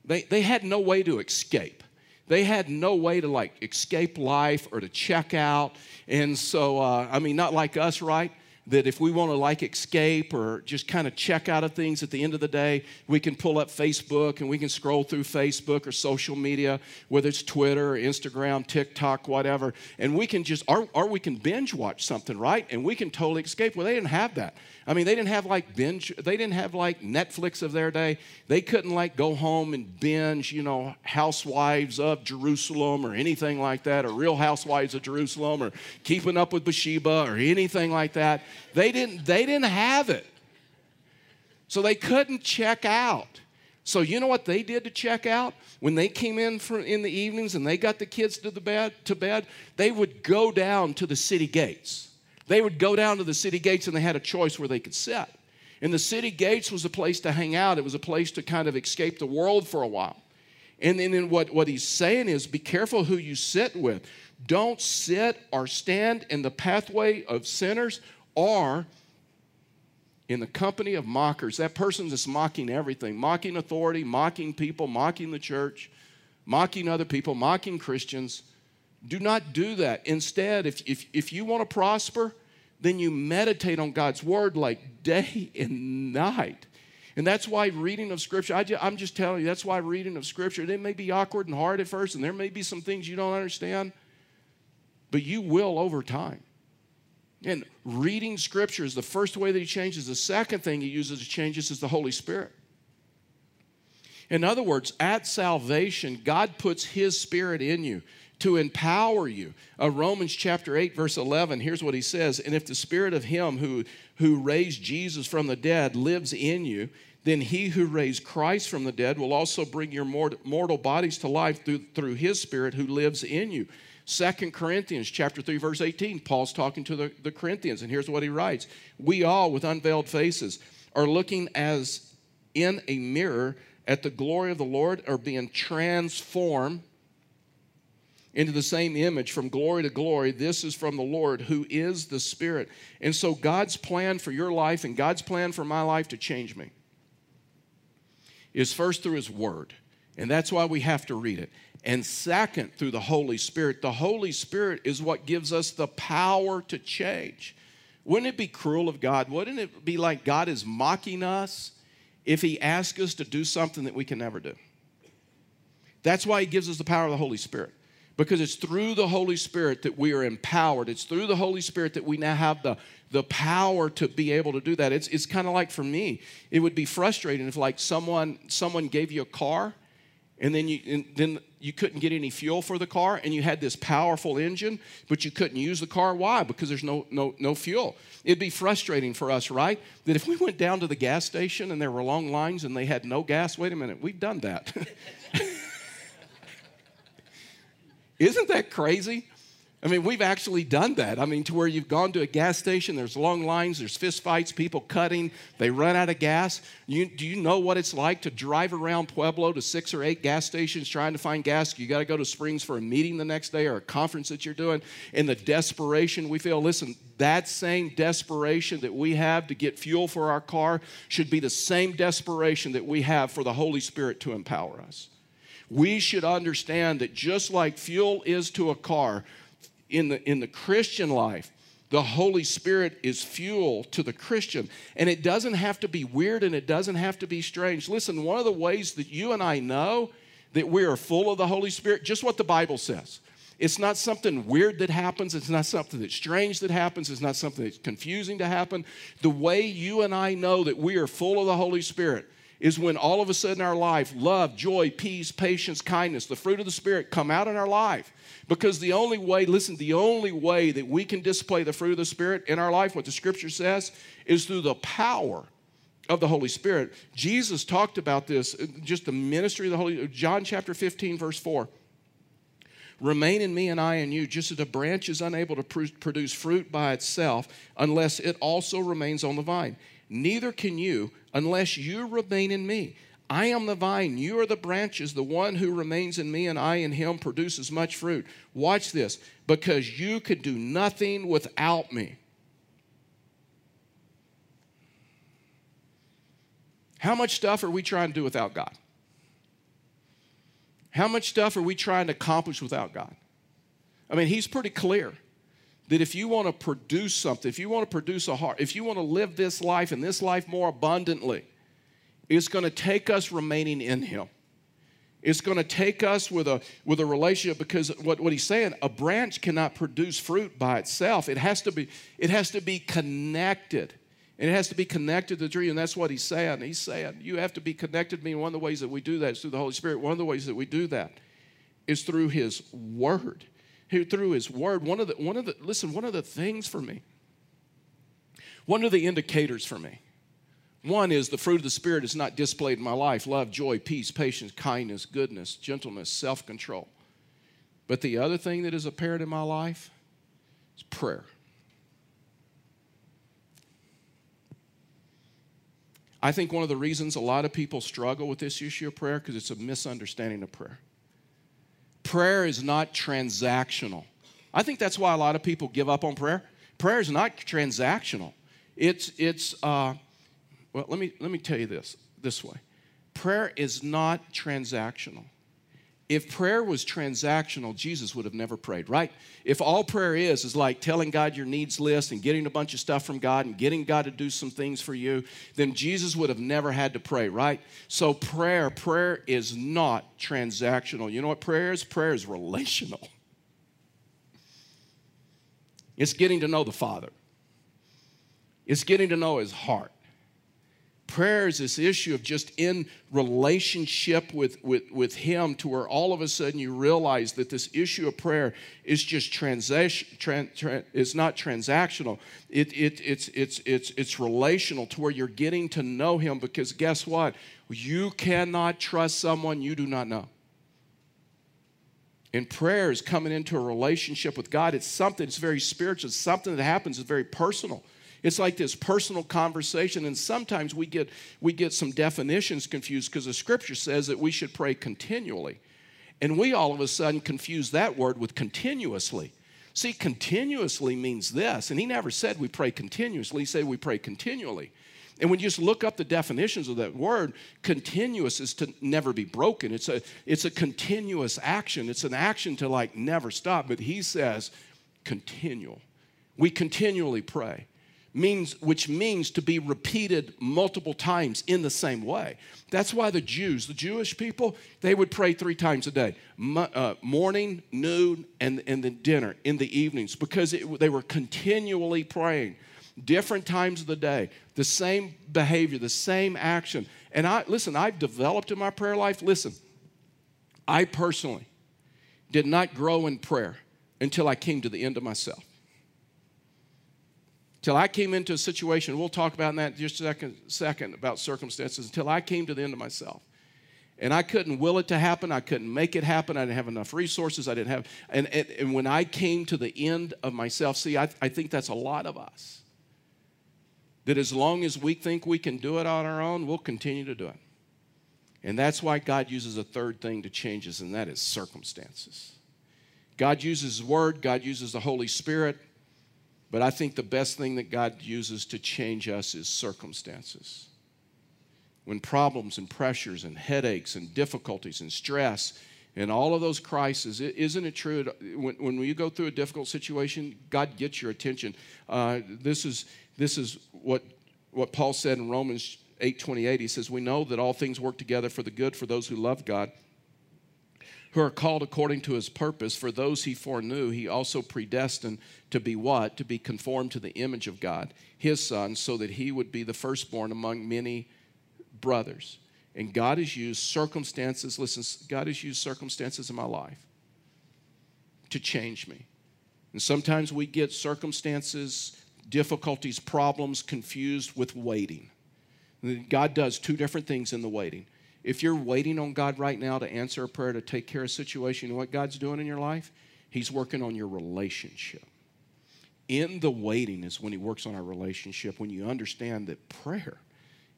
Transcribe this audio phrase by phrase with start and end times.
[0.04, 1.82] they, they had no way to escape.
[2.28, 5.76] They had no way to like escape life or to check out.
[6.08, 8.32] And so, uh, I mean, not like us, right?
[8.68, 12.02] That if we want to like escape or just kind of check out of things
[12.02, 15.04] at the end of the day, we can pull up Facebook and we can scroll
[15.04, 20.64] through Facebook or social media, whether it's Twitter Instagram, TikTok, whatever, and we can just,
[20.68, 22.66] or, or we can binge watch something, right?
[22.70, 23.76] And we can totally escape.
[23.76, 24.54] Well, they didn't have that.
[24.86, 28.18] I mean, they didn't have like binge, they didn't have like Netflix of their day.
[28.48, 33.82] They couldn't like go home and binge, you know, Housewives of Jerusalem or anything like
[33.84, 35.72] that, or Real Housewives of Jerusalem or
[36.04, 38.42] Keeping Up with Bathsheba or anything like that.
[38.74, 40.26] They didn't, they didn't have it.
[41.68, 43.40] So they couldn't check out.
[43.84, 45.54] So you know what they did to check out?
[45.80, 48.60] When they came in for, in the evenings and they got the kids to the
[48.60, 52.06] bed to bed, they would go down to the city gates
[52.46, 54.80] they would go down to the city gates and they had a choice where they
[54.80, 55.26] could sit.
[55.82, 58.42] And the city gates was a place to hang out, it was a place to
[58.42, 60.16] kind of escape the world for a while.
[60.80, 64.06] And then what, what he's saying is be careful who you sit with.
[64.46, 68.00] Don't sit or stand in the pathway of sinners
[68.36, 68.86] or
[70.28, 71.56] in the company of mockers.
[71.56, 75.90] That person is mocking everything, mocking authority, mocking people, mocking the church,
[76.44, 78.42] mocking other people, mocking Christians.
[79.06, 80.06] Do not do that.
[80.06, 82.34] Instead, if, if, if you want to prosper,
[82.80, 86.66] then you meditate on God's word like day and night.
[87.16, 90.26] And that's why reading of Scripture, I am just telling you, that's why reading of
[90.26, 93.08] Scripture, it may be awkward and hard at first, and there may be some things
[93.08, 93.92] you don't understand,
[95.10, 96.42] but you will over time.
[97.44, 100.06] And reading Scripture is the first way that He changes.
[100.06, 102.52] The second thing He uses to change us is the Holy Spirit.
[104.28, 108.02] In other words, at salvation, God puts His Spirit in you
[108.40, 109.54] to empower you.
[109.80, 113.24] Uh, Romans chapter 8, verse 11, here's what he says And if the Spirit of
[113.24, 113.84] Him who,
[114.16, 116.88] who raised Jesus from the dead lives in you,
[117.24, 121.28] then He who raised Christ from the dead will also bring your mortal bodies to
[121.28, 123.66] life through, through His Spirit who lives in you.
[124.06, 128.22] Second Corinthians chapter 3 verse 18 Paul's talking to the, the Corinthians and here's what
[128.22, 128.66] he writes
[128.98, 130.60] we all with unveiled faces
[130.94, 132.14] are looking as
[132.54, 136.82] in a mirror at the glory of the Lord are being transformed
[138.36, 140.30] into the same image from glory to glory.
[140.30, 142.68] This is from the Lord who is the Spirit.
[143.00, 146.54] And so, God's plan for your life and God's plan for my life to change
[146.54, 146.70] me
[148.52, 149.72] is first through His Word.
[150.18, 151.50] And that's why we have to read it.
[151.86, 153.80] And second, through the Holy Spirit.
[153.80, 157.54] The Holy Spirit is what gives us the power to change.
[158.04, 159.28] Wouldn't it be cruel of God?
[159.28, 161.70] Wouldn't it be like God is mocking us
[162.24, 164.56] if He asks us to do something that we can never do?
[166.02, 167.72] That's why He gives us the power of the Holy Spirit.
[168.16, 170.88] Because it's through the Holy Spirit that we are empowered.
[170.88, 172.78] It's through the Holy Spirit that we now have the,
[173.12, 174.90] the power to be able to do that.
[174.90, 176.20] It's, it's kind of like for me,
[176.50, 179.74] it would be frustrating if like someone someone gave you a car
[180.38, 183.42] and then you and then you couldn't get any fuel for the car and you
[183.42, 186.14] had this powerful engine but you couldn't use the car.
[186.14, 186.42] Why?
[186.42, 187.96] Because there's no no no fuel.
[188.24, 189.80] It'd be frustrating for us right?
[190.04, 192.76] That if we went down to the gas station and there were long lines and
[192.76, 194.72] they had no gas wait a minute we've done that.
[198.18, 199.28] Isn't that crazy
[199.82, 201.18] I mean, we've actually done that.
[201.18, 204.22] I mean, to where you've gone to a gas station, there's long lines, there's fist
[204.22, 206.62] fights, people cutting, they run out of gas.
[206.86, 210.22] You, do you know what it's like to drive around Pueblo to six or eight
[210.22, 211.78] gas stations trying to find gas?
[211.78, 214.30] You got to go to Springs for a meeting the next day or a conference
[214.30, 214.80] that you're doing,
[215.12, 216.60] and the desperation we feel.
[216.60, 221.38] Listen, that same desperation that we have to get fuel for our car should be
[221.38, 225.08] the same desperation that we have for the Holy Spirit to empower us.
[225.68, 229.24] We should understand that just like fuel is to a car,
[229.88, 231.52] in the, in the Christian life,
[231.90, 234.68] the Holy Spirit is fuel to the Christian.
[234.96, 237.88] And it doesn't have to be weird and it doesn't have to be strange.
[237.88, 240.10] Listen, one of the ways that you and I know
[240.52, 243.20] that we are full of the Holy Spirit, just what the Bible says.
[243.58, 245.34] It's not something weird that happens.
[245.34, 247.08] It's not something that's strange that happens.
[247.08, 248.84] It's not something that's confusing to happen.
[249.22, 252.26] The way you and I know that we are full of the Holy Spirit
[252.58, 256.58] is when all of a sudden our life, love, joy, peace, patience, kindness, the fruit
[256.58, 258.12] of the Spirit come out in our life.
[258.48, 261.96] Because the only way, listen, the only way that we can display the fruit of
[261.98, 263.92] the Spirit in our life, what the scripture says,
[264.24, 265.44] is through the power
[266.08, 266.92] of the Holy Spirit.
[267.14, 271.38] Jesus talked about this, uh, just the ministry of the Holy John chapter 15, verse
[271.38, 271.68] 4.
[273.00, 276.32] Remain in me and I in you, just as a branch is unable to produce
[276.32, 279.76] fruit by itself unless it also remains on the vine.
[280.08, 282.96] Neither can you unless you remain in me.
[283.28, 285.14] I am the vine, you are the branches.
[285.14, 288.24] The one who remains in me and I in him produces much fruit.
[288.54, 292.16] Watch this because you could do nothing without me.
[296.98, 298.72] How much stuff are we trying to do without God?
[300.90, 303.14] How much stuff are we trying to accomplish without God?
[304.08, 305.12] I mean, He's pretty clear
[305.88, 308.74] that if you want to produce something, if you want to produce a heart, if
[308.74, 311.44] you want to live this life and this life more abundantly,
[312.28, 314.28] it's going to take us remaining in Him.
[315.22, 318.74] It's going to take us with a, with a relationship because what, what he's saying,
[318.80, 321.28] a branch cannot produce fruit by itself.
[321.28, 323.92] It has to be, it has to be connected.
[324.38, 326.60] And it has to be connected to the tree, and that's what he's saying.
[326.60, 328.32] He's saying, You have to be connected to me.
[328.32, 329.98] And one of the ways that we do that is through the Holy Spirit.
[329.98, 331.12] One of the ways that we do that
[331.86, 333.44] is through his word.
[333.90, 334.82] Who through his word.
[334.82, 337.02] One of the, one of the, listen, one of the things for me,
[338.64, 340.00] one of the indicators for me
[340.86, 343.80] one is the fruit of the Spirit is not displayed in my life love, joy,
[343.80, 346.88] peace, patience, kindness, goodness, gentleness, self control.
[347.88, 349.90] But the other thing that is apparent in my life
[350.76, 351.24] is prayer.
[356.22, 358.94] I think one of the reasons a lot of people struggle with this issue of
[358.94, 360.78] prayer because it's a misunderstanding of prayer.
[362.06, 364.04] Prayer is not transactional.
[364.54, 366.44] I think that's why a lot of people give up on prayer.
[366.78, 368.32] Prayer is not transactional.
[368.76, 369.94] It's it's uh,
[370.72, 372.56] well, let me, let me tell you this this way
[373.14, 375.24] prayer is not transactional.
[376.08, 379.10] If prayer was transactional, Jesus would have never prayed, right?
[379.44, 382.74] If all prayer is is like telling God your needs list and getting a bunch
[382.74, 385.24] of stuff from God and getting God to do some things for you,
[385.56, 387.60] then Jesus would have never had to pray, right?
[387.88, 391.10] So prayer, prayer is not transactional.
[391.10, 391.82] You know what prayer is?
[391.82, 393.08] Prayer is relational.
[395.96, 397.08] It's getting to know the Father.
[398.64, 399.90] It's getting to know his heart.
[401.06, 406.12] Prayer is this issue of just in relationship with, with, with Him to where all
[406.12, 410.84] of a sudden you realize that this issue of prayer is just transaction, tran, tran,
[410.92, 412.18] it's not transactional.
[412.50, 416.72] It, it, it's, it's, it's, it's relational to where you're getting to know Him because
[416.72, 417.36] guess what?
[417.68, 420.28] You cannot trust someone you do not know.
[422.32, 424.74] And prayer is coming into a relationship with God.
[424.74, 427.82] It's something, it's very spiritual, it's something that happens, it's very personal.
[428.26, 431.10] It's like this personal conversation, and sometimes we get,
[431.40, 435.60] we get some definitions confused because the scripture says that we should pray continually.
[436.20, 439.32] And we all of a sudden confuse that word with continuously.
[439.74, 443.96] See, continuously means this, and he never said we pray continuously, he said we pray
[443.96, 444.72] continually.
[445.20, 449.12] And when you just look up the definitions of that word, continuous is to never
[449.12, 449.72] be broken.
[449.72, 451.88] It's a, it's a continuous action.
[451.88, 453.68] It's an action to like never stop.
[453.68, 454.50] But he says
[455.04, 455.80] continual.
[456.36, 457.66] We continually pray
[458.16, 462.38] means which means to be repeated multiple times in the same way.
[462.70, 466.16] That's why the jews the jewish people they would pray three times a day
[466.56, 472.04] uh, morning noon and, and then dinner in the evenings because it, they were continually
[472.04, 472.56] praying.
[473.04, 476.86] Different times of the day the same behavior the same action.
[477.12, 479.52] And i listen i've developed in my prayer life listen
[480.66, 481.46] i personally
[482.30, 483.56] did not grow in prayer
[484.00, 485.44] until i came to the end of myself
[487.66, 490.94] Till I came into a situation, we'll talk about that in just a second, second
[490.94, 493.20] about circumstances, until I came to the end of myself.
[493.98, 495.32] And I couldn't will it to happen.
[495.32, 496.36] I couldn't make it happen.
[496.36, 497.48] I didn't have enough resources.
[497.48, 500.96] I didn't have, and, and, and when I came to the end of myself, see,
[500.96, 502.60] I, I think that's a lot of us.
[504.04, 507.04] That as long as we think we can do it on our own, we'll continue
[507.04, 507.40] to do it.
[508.44, 512.36] And that's why God uses a third thing to change us, and that is circumstances.
[513.16, 515.58] God uses His Word, God uses the Holy Spirit,
[516.50, 520.68] but I think the best thing that God uses to change us is circumstances.
[521.84, 525.58] When problems and pressures and headaches and difficulties and stress
[525.94, 528.04] and all of those crises, isn't it true?
[528.36, 531.54] When, when you go through a difficult situation, God gets your attention.
[531.88, 534.02] Uh, this is, this is what,
[534.50, 536.60] what Paul said in Romans 8:28.
[536.60, 539.16] He says, "We know that all things work together for the good for those who
[539.16, 539.72] love God."
[541.12, 542.76] Who are called according to his purpose.
[542.76, 545.18] For those he foreknew, he also predestined
[545.50, 546.16] to be what?
[546.18, 549.62] To be conformed to the image of God, his son, so that he would be
[549.62, 551.08] the firstborn among many
[551.80, 552.38] brothers.
[552.74, 556.78] And God has used circumstances, listen, God has used circumstances in my life
[558.30, 559.06] to change me.
[559.72, 561.96] And sometimes we get circumstances,
[562.28, 565.10] difficulties, problems confused with waiting.
[566.08, 567.86] God does two different things in the waiting.
[568.26, 571.06] If you're waiting on God right now to answer a prayer, to take care of
[571.06, 572.90] a situation, you know what God's doing in your life?
[573.30, 575.04] He's working on your relationship.
[576.08, 580.18] In the waiting is when He works on our relationship, when you understand that prayer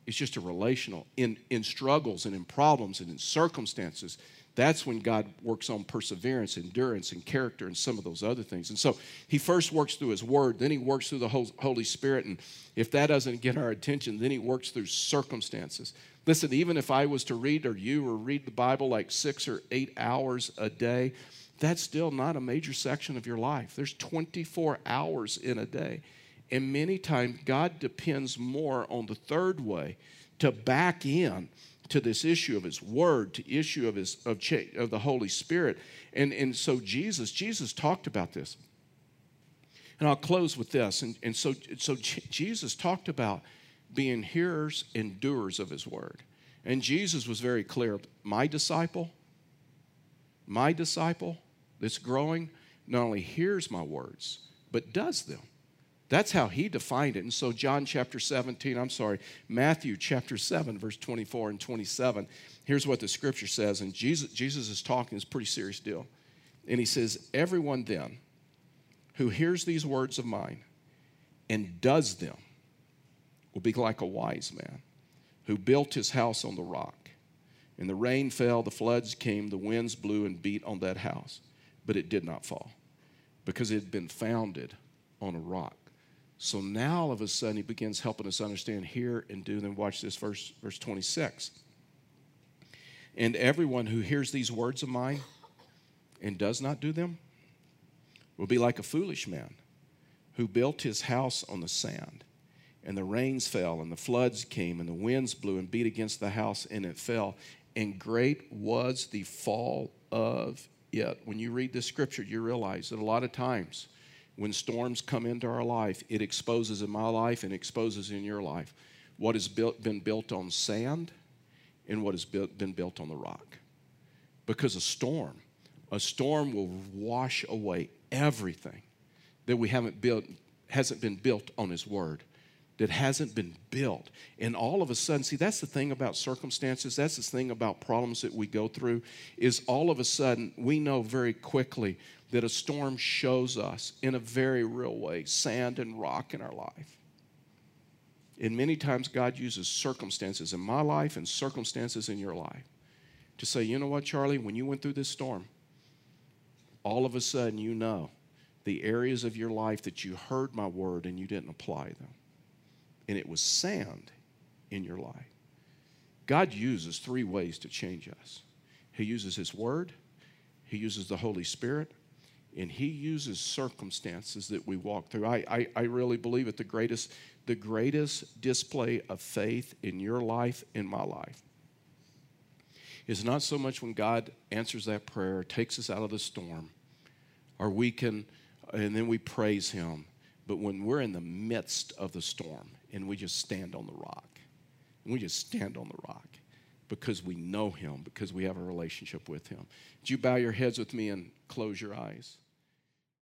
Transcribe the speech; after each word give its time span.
is 0.07 0.15
just 0.15 0.37
a 0.37 0.43
relational. 0.43 1.07
In, 1.17 1.39
in 1.49 1.65
struggles 1.65 2.27
and 2.27 2.37
in 2.37 2.45
problems 2.45 3.01
and 3.01 3.09
in 3.09 3.17
circumstances, 3.17 4.19
that's 4.59 4.85
when 4.85 4.99
God 4.99 5.25
works 5.41 5.71
on 5.71 5.85
perseverance, 5.85 6.57
endurance, 6.57 7.13
and 7.13 7.25
character, 7.25 7.69
and 7.69 7.77
some 7.77 7.97
of 7.97 8.03
those 8.03 8.25
other 8.25 8.43
things. 8.43 8.71
And 8.71 8.79
so 8.79 8.97
He 9.29 9.39
first 9.39 9.71
works 9.71 9.95
through 9.95 10.09
His 10.09 10.25
Word, 10.25 10.59
then 10.59 10.73
He 10.73 10.79
works 10.79 11.09
through 11.09 11.21
the 11.21 11.29
Holy 11.29 11.85
Spirit. 11.85 12.25
And 12.25 12.39
if 12.75 12.91
that 12.91 13.07
doesn't 13.07 13.41
get 13.41 13.57
our 13.57 13.71
attention, 13.71 14.19
then 14.19 14.33
He 14.33 14.39
works 14.39 14.71
through 14.71 14.87
circumstances. 14.87 15.95
Listen, 16.27 16.53
even 16.53 16.77
if 16.77 16.91
I 16.91 17.07
was 17.07 17.23
to 17.25 17.37
read, 17.37 17.67
or 17.67 17.77
you, 17.79 18.09
or 18.09 18.17
read 18.17 18.47
the 18.47 18.51
Bible 18.51 18.89
like 18.89 19.13
six 19.13 19.47
or 19.47 19.63
eight 19.71 19.93
hours 19.97 20.51
a 20.59 20.69
day, 20.69 21.13
that's 21.61 21.81
still 21.81 22.11
not 22.11 22.35
a 22.35 22.41
major 22.41 22.73
section 22.73 23.17
of 23.17 23.29
your 23.29 23.39
life. 23.39 23.77
There's 23.77 23.95
24 23.95 24.81
hours 24.87 25.37
in 25.37 25.59
a 25.59 25.67
day. 25.67 26.01
And 26.51 26.73
many 26.73 26.99
times, 26.99 27.39
God 27.45 27.79
depends 27.79 28.41
more 28.41 28.89
on 28.91 29.07
the 29.07 29.15
third 29.15 29.61
way 29.61 29.99
to 30.41 30.51
back 30.51 31.07
in 31.07 31.49
to 31.89 32.01
this 32.01 32.25
issue 32.25 32.57
of 32.57 32.63
his 32.63 32.83
word 32.83 33.35
to 33.35 33.51
issue 33.53 33.89
of 33.89 33.95
his 33.95 34.19
of, 34.27 34.41
of 34.77 34.91
the 34.91 34.99
holy 34.99 35.29
spirit 35.29 35.79
and 36.13 36.33
and 36.33 36.55
so 36.55 36.81
jesus 36.81 37.31
jesus 37.31 37.73
talked 37.73 38.07
about 38.07 38.33
this 38.33 38.57
and 39.99 40.09
i'll 40.09 40.17
close 40.17 40.57
with 40.57 40.71
this 40.71 41.03
and, 41.03 41.17
and 41.23 41.35
so 41.35 41.55
so 41.79 41.95
jesus 41.97 42.75
talked 42.75 43.09
about 43.09 43.43
being 43.93 44.23
hearers 44.23 44.85
and 44.95 45.21
doers 45.21 45.59
of 45.59 45.71
his 45.71 45.87
word. 45.87 46.23
And 46.65 46.83
Jesus 46.83 47.27
was 47.27 47.41
very 47.41 47.65
clear 47.65 47.99
my 48.23 48.47
disciple, 48.47 49.11
my 50.47 50.73
disciple 50.73 51.39
that's 51.81 51.99
growing, 51.99 52.51
not 52.87 53.03
only 53.03 53.21
hears 53.21 53.71
my 53.71 53.83
words, 53.83 54.41
but 54.71 54.93
does 54.93 55.23
them. 55.23 55.41
That's 56.09 56.33
how 56.33 56.49
he 56.49 56.69
defined 56.69 57.17
it. 57.17 57.25
And 57.25 57.33
so, 57.33 57.53
John 57.53 57.85
chapter 57.85 58.19
17, 58.19 58.79
I'm 58.79 58.89
sorry, 58.89 59.19
Matthew 59.49 59.97
chapter 59.97 60.39
7, 60.39 60.79
verse 60.79 60.97
24 60.97 61.51
and 61.51 61.61
27, 61.61 62.27
here's 62.65 62.87
what 62.87 63.01
the 63.01 63.09
scripture 63.09 63.47
says. 63.47 63.83
And 63.83 63.93
Jesus, 63.93 64.33
Jesus 64.33 64.71
is 64.71 64.81
talking, 64.81 65.17
it's 65.17 65.25
a 65.25 65.29
pretty 65.29 65.47
serious 65.47 65.81
deal. 65.81 66.07
And 66.67 66.81
he 66.81 66.87
says, 66.87 67.29
Everyone 67.35 67.85
then 67.85 68.19
who 69.15 69.29
hears 69.29 69.65
these 69.65 69.85
words 69.85 70.19
of 70.19 70.25
mine 70.25 70.61
and 71.51 71.81
does 71.81 72.17
them 72.17 72.37
will 73.53 73.61
be 73.61 73.73
like 73.73 74.01
a 74.01 74.07
wise 74.07 74.53
man 74.53 74.83
who 75.47 75.59
built 75.59 75.95
his 75.95 76.11
house 76.11 76.45
on 76.45 76.55
the 76.55 76.63
rock. 76.63 77.11
And 77.79 77.89
the 77.89 77.95
rain 77.95 78.31
fell, 78.31 78.63
the 78.63 78.71
floods 78.71 79.15
came, 79.15 79.49
the 79.49 79.57
winds 79.57 79.95
blew 79.95 80.27
and 80.27 80.41
beat 80.41 80.65
on 80.65 80.79
that 80.81 80.99
house, 80.99 81.41
but 81.87 81.97
it 81.97 82.09
did 82.09 82.25
not 82.25 82.45
fall 82.45 82.71
because 83.45 83.71
it 83.71 83.77
had 83.77 83.91
been 83.91 84.09
founded 84.09 84.77
on 85.21 85.35
a 85.35 85.39
rock. 85.39 85.78
So 86.39 86.61
now 86.61 87.03
all 87.03 87.13
of 87.13 87.21
a 87.21 87.29
sudden 87.29 87.57
he 87.57 87.63
begins 87.63 88.01
helping 88.01 88.27
us 88.27 88.41
understand 88.41 88.87
here 88.87 89.25
and 89.29 89.45
do. 89.45 89.61
Then 89.61 89.75
watch 89.75 90.01
this 90.01 90.17
verse, 90.17 90.53
verse 90.63 90.79
26. 90.79 91.51
And 93.17 93.35
everyone 93.35 93.87
who 93.87 94.01
hears 94.01 94.31
these 94.31 94.51
words 94.51 94.83
of 94.83 94.89
mine 94.89 95.21
and 96.23 96.39
does 96.39 96.63
not 96.63 96.81
do 96.81 96.93
them 96.93 97.19
will 98.37 98.47
be 98.47 98.59
like 98.59 98.79
a 98.79 98.85
foolish 98.85 99.27
man 99.27 99.55
who 100.37 100.47
built 100.47 100.83
his 100.83 101.03
house 101.03 101.45
on 101.49 101.61
the 101.61 101.69
sand 101.69 102.25
and 102.89 102.97
the 102.97 103.05
rains 103.05 103.47
fell, 103.47 103.83
and 103.83 103.93
the 103.93 103.97
floods 103.97 104.47
came, 104.47 104.81
and 104.81 104.89
the 104.89 104.95
winds 104.95 105.35
blew 105.35 105.59
and 105.59 105.71
beat 105.71 105.85
against 105.85 106.21
the 106.21 106.31
house, 106.31 106.67
and 106.71 106.87
it 106.87 106.97
fell. 106.97 107.37
And 107.77 107.99
great 107.99 108.51
was 108.51 109.09
the 109.09 109.25
fall 109.25 109.93
of 110.11 110.67
it. 110.91 111.21
When 111.27 111.39
you 111.39 111.53
read 111.53 111.75
this 111.75 111.85
scripture, 111.85 112.23
you 112.23 112.41
realize 112.41 112.89
that 112.89 112.99
a 112.99 113.05
lot 113.05 113.25
of 113.25 113.33
times 113.33 113.89
when 114.39 114.53
storms 114.53 115.01
come 115.01 115.27
into 115.27 115.49
our 115.49 115.65
life, 115.65 116.05
it 116.09 116.23
exposes 116.23 116.81
in 116.81 116.89
my 116.89 117.09
life 117.09 117.43
and 117.43 117.53
exposes 117.53 118.13
in 118.13 118.23
your 118.23 118.41
life 118.41 118.73
what 119.17 119.35
has 119.35 119.49
built, 119.49 119.83
been 119.83 119.99
built 119.99 120.31
on 120.31 120.49
sand 120.49 121.11
and 121.89 122.05
what 122.05 122.15
has 122.15 122.25
built, 122.25 122.57
been 122.57 122.73
built 122.73 123.01
on 123.01 123.09
the 123.09 123.17
rock. 123.17 123.59
Because 124.47 124.77
a 124.77 124.81
storm, 124.81 125.43
a 125.91 125.99
storm 125.99 126.53
will 126.53 126.71
wash 126.95 127.45
away 127.49 127.91
everything 128.13 128.83
that 129.47 129.57
we 129.57 129.69
haven't 129.69 130.01
built, 130.01 130.25
hasn't 130.69 131.01
been 131.01 131.17
built 131.17 131.51
on 131.59 131.71
His 131.71 131.85
Word, 131.85 132.23
that 132.79 132.91
hasn't 132.91 133.35
been 133.35 133.55
built. 133.71 134.09
And 134.39 134.57
all 134.57 134.83
of 134.83 134.91
a 134.91 134.95
sudden, 134.95 135.25
see, 135.25 135.37
that's 135.37 135.61
the 135.61 135.67
thing 135.67 135.93
about 135.93 136.17
circumstances, 136.17 136.97
that's 136.97 137.17
the 137.17 137.23
thing 137.23 137.51
about 137.51 137.81
problems 137.81 138.23
that 138.23 138.33
we 138.33 138.47
go 138.47 138.69
through, 138.69 139.03
is 139.37 139.63
all 139.67 139.91
of 139.91 140.01
a 140.01 140.05
sudden 140.05 140.53
we 140.57 140.79
know 140.79 141.03
very 141.03 141.33
quickly 141.33 141.99
that 142.31 142.45
a 142.45 142.49
storm 142.49 142.97
shows 142.97 143.59
us 143.59 143.95
in 144.03 144.15
a 144.15 144.19
very 144.19 144.65
real 144.65 144.97
way 144.97 145.25
sand 145.25 145.79
and 145.79 146.01
rock 146.01 146.35
in 146.35 146.41
our 146.41 146.53
life. 146.53 146.97
And 148.41 148.57
many 148.57 148.77
times 148.77 149.09
God 149.09 149.37
uses 149.37 149.67
circumstances 149.67 150.53
in 150.53 150.61
my 150.61 150.81
life 150.81 151.17
and 151.17 151.27
circumstances 151.27 152.09
in 152.09 152.19
your 152.19 152.35
life 152.35 152.65
to 153.39 153.47
say, 153.47 153.63
you 153.63 153.79
know 153.79 153.89
what, 153.89 154.05
Charlie, 154.05 154.39
when 154.39 154.55
you 154.55 154.67
went 154.67 154.83
through 154.83 154.93
this 154.93 155.09
storm, 155.09 155.47
all 156.85 157.05
of 157.05 157.17
a 157.17 157.21
sudden 157.21 157.59
you 157.59 157.75
know 157.75 158.11
the 158.65 158.85
areas 158.85 159.25
of 159.25 159.37
your 159.37 159.51
life 159.51 159.83
that 159.83 160.05
you 160.05 160.15
heard 160.29 160.55
my 160.55 160.67
word 160.67 161.07
and 161.07 161.19
you 161.19 161.27
didn't 161.27 161.51
apply 161.51 161.87
them. 161.87 162.15
And 163.09 163.17
it 163.17 163.29
was 163.29 163.41
sand 163.41 164.13
in 164.71 164.85
your 164.85 164.99
life. 164.99 165.33
God 166.27 166.53
uses 166.53 166.99
three 166.99 167.25
ways 167.25 167.59
to 167.61 167.69
change 167.69 168.09
us 168.21 168.43
He 168.93 169.05
uses 169.05 169.35
His 169.35 169.55
word, 169.55 169.93
He 170.65 170.77
uses 170.77 171.09
the 171.09 171.17
Holy 171.17 171.45
Spirit, 171.45 171.93
and 172.57 172.71
he 172.71 172.87
uses 172.87 173.39
circumstances 173.39 174.49
that 174.49 174.67
we 174.67 174.77
walk 174.77 175.09
through. 175.09 175.27
I, 175.27 175.45
I, 175.49 175.67
I, 175.77 175.83
really 175.83 176.17
believe 176.17 176.49
it 176.49 176.57
the 176.57 176.65
greatest, 176.65 177.13
the 177.47 177.55
greatest 177.55 178.41
display 178.41 179.03
of 179.09 179.21
faith 179.21 179.75
in 179.83 180.01
your 180.01 180.21
life, 180.21 180.65
in 180.75 180.87
my 180.87 181.03
life, 181.03 181.41
is 183.07 183.25
not 183.25 183.43
so 183.43 183.59
much 183.59 183.81
when 183.81 183.93
God 183.93 184.33
answers 184.51 184.87
that 184.87 185.07
prayer, 185.07 185.45
takes 185.45 185.79
us 185.79 185.89
out 185.89 186.03
of 186.03 186.11
the 186.11 186.19
storm, 186.19 186.71
or 187.59 187.71
we 187.71 187.91
can, 187.91 188.27
and 188.73 188.95
then 188.95 189.07
we 189.07 189.19
praise 189.19 189.71
him, 189.71 190.07
but 190.47 190.59
when 190.59 190.85
we're 190.85 191.01
in 191.01 191.13
the 191.13 191.21
midst 191.21 191.93
of 191.99 192.13
the 192.13 192.23
storm 192.23 192.71
and 192.93 193.09
we 193.09 193.17
just 193.17 193.39
stand 193.39 193.75
on 193.75 193.87
the 193.87 193.93
rock, 193.93 194.39
and 195.05 195.13
we 195.13 195.19
just 195.19 195.39
stand 195.39 195.77
on 195.77 195.89
the 195.89 196.09
rock 196.09 196.29
because 196.89 197.23
we 197.23 197.35
know 197.35 197.71
him, 197.71 198.01
because 198.03 198.33
we 198.33 198.45
have 198.45 198.57
a 198.57 198.63
relationship 198.63 199.29
with 199.29 199.47
him. 199.49 199.67
Would 200.01 200.11
you 200.11 200.19
bow 200.19 200.37
your 200.37 200.53
heads 200.53 200.79
with 200.79 200.95
me 200.95 201.11
and 201.11 201.31
close 201.49 201.81
your 201.81 201.95
eyes? 201.95 202.37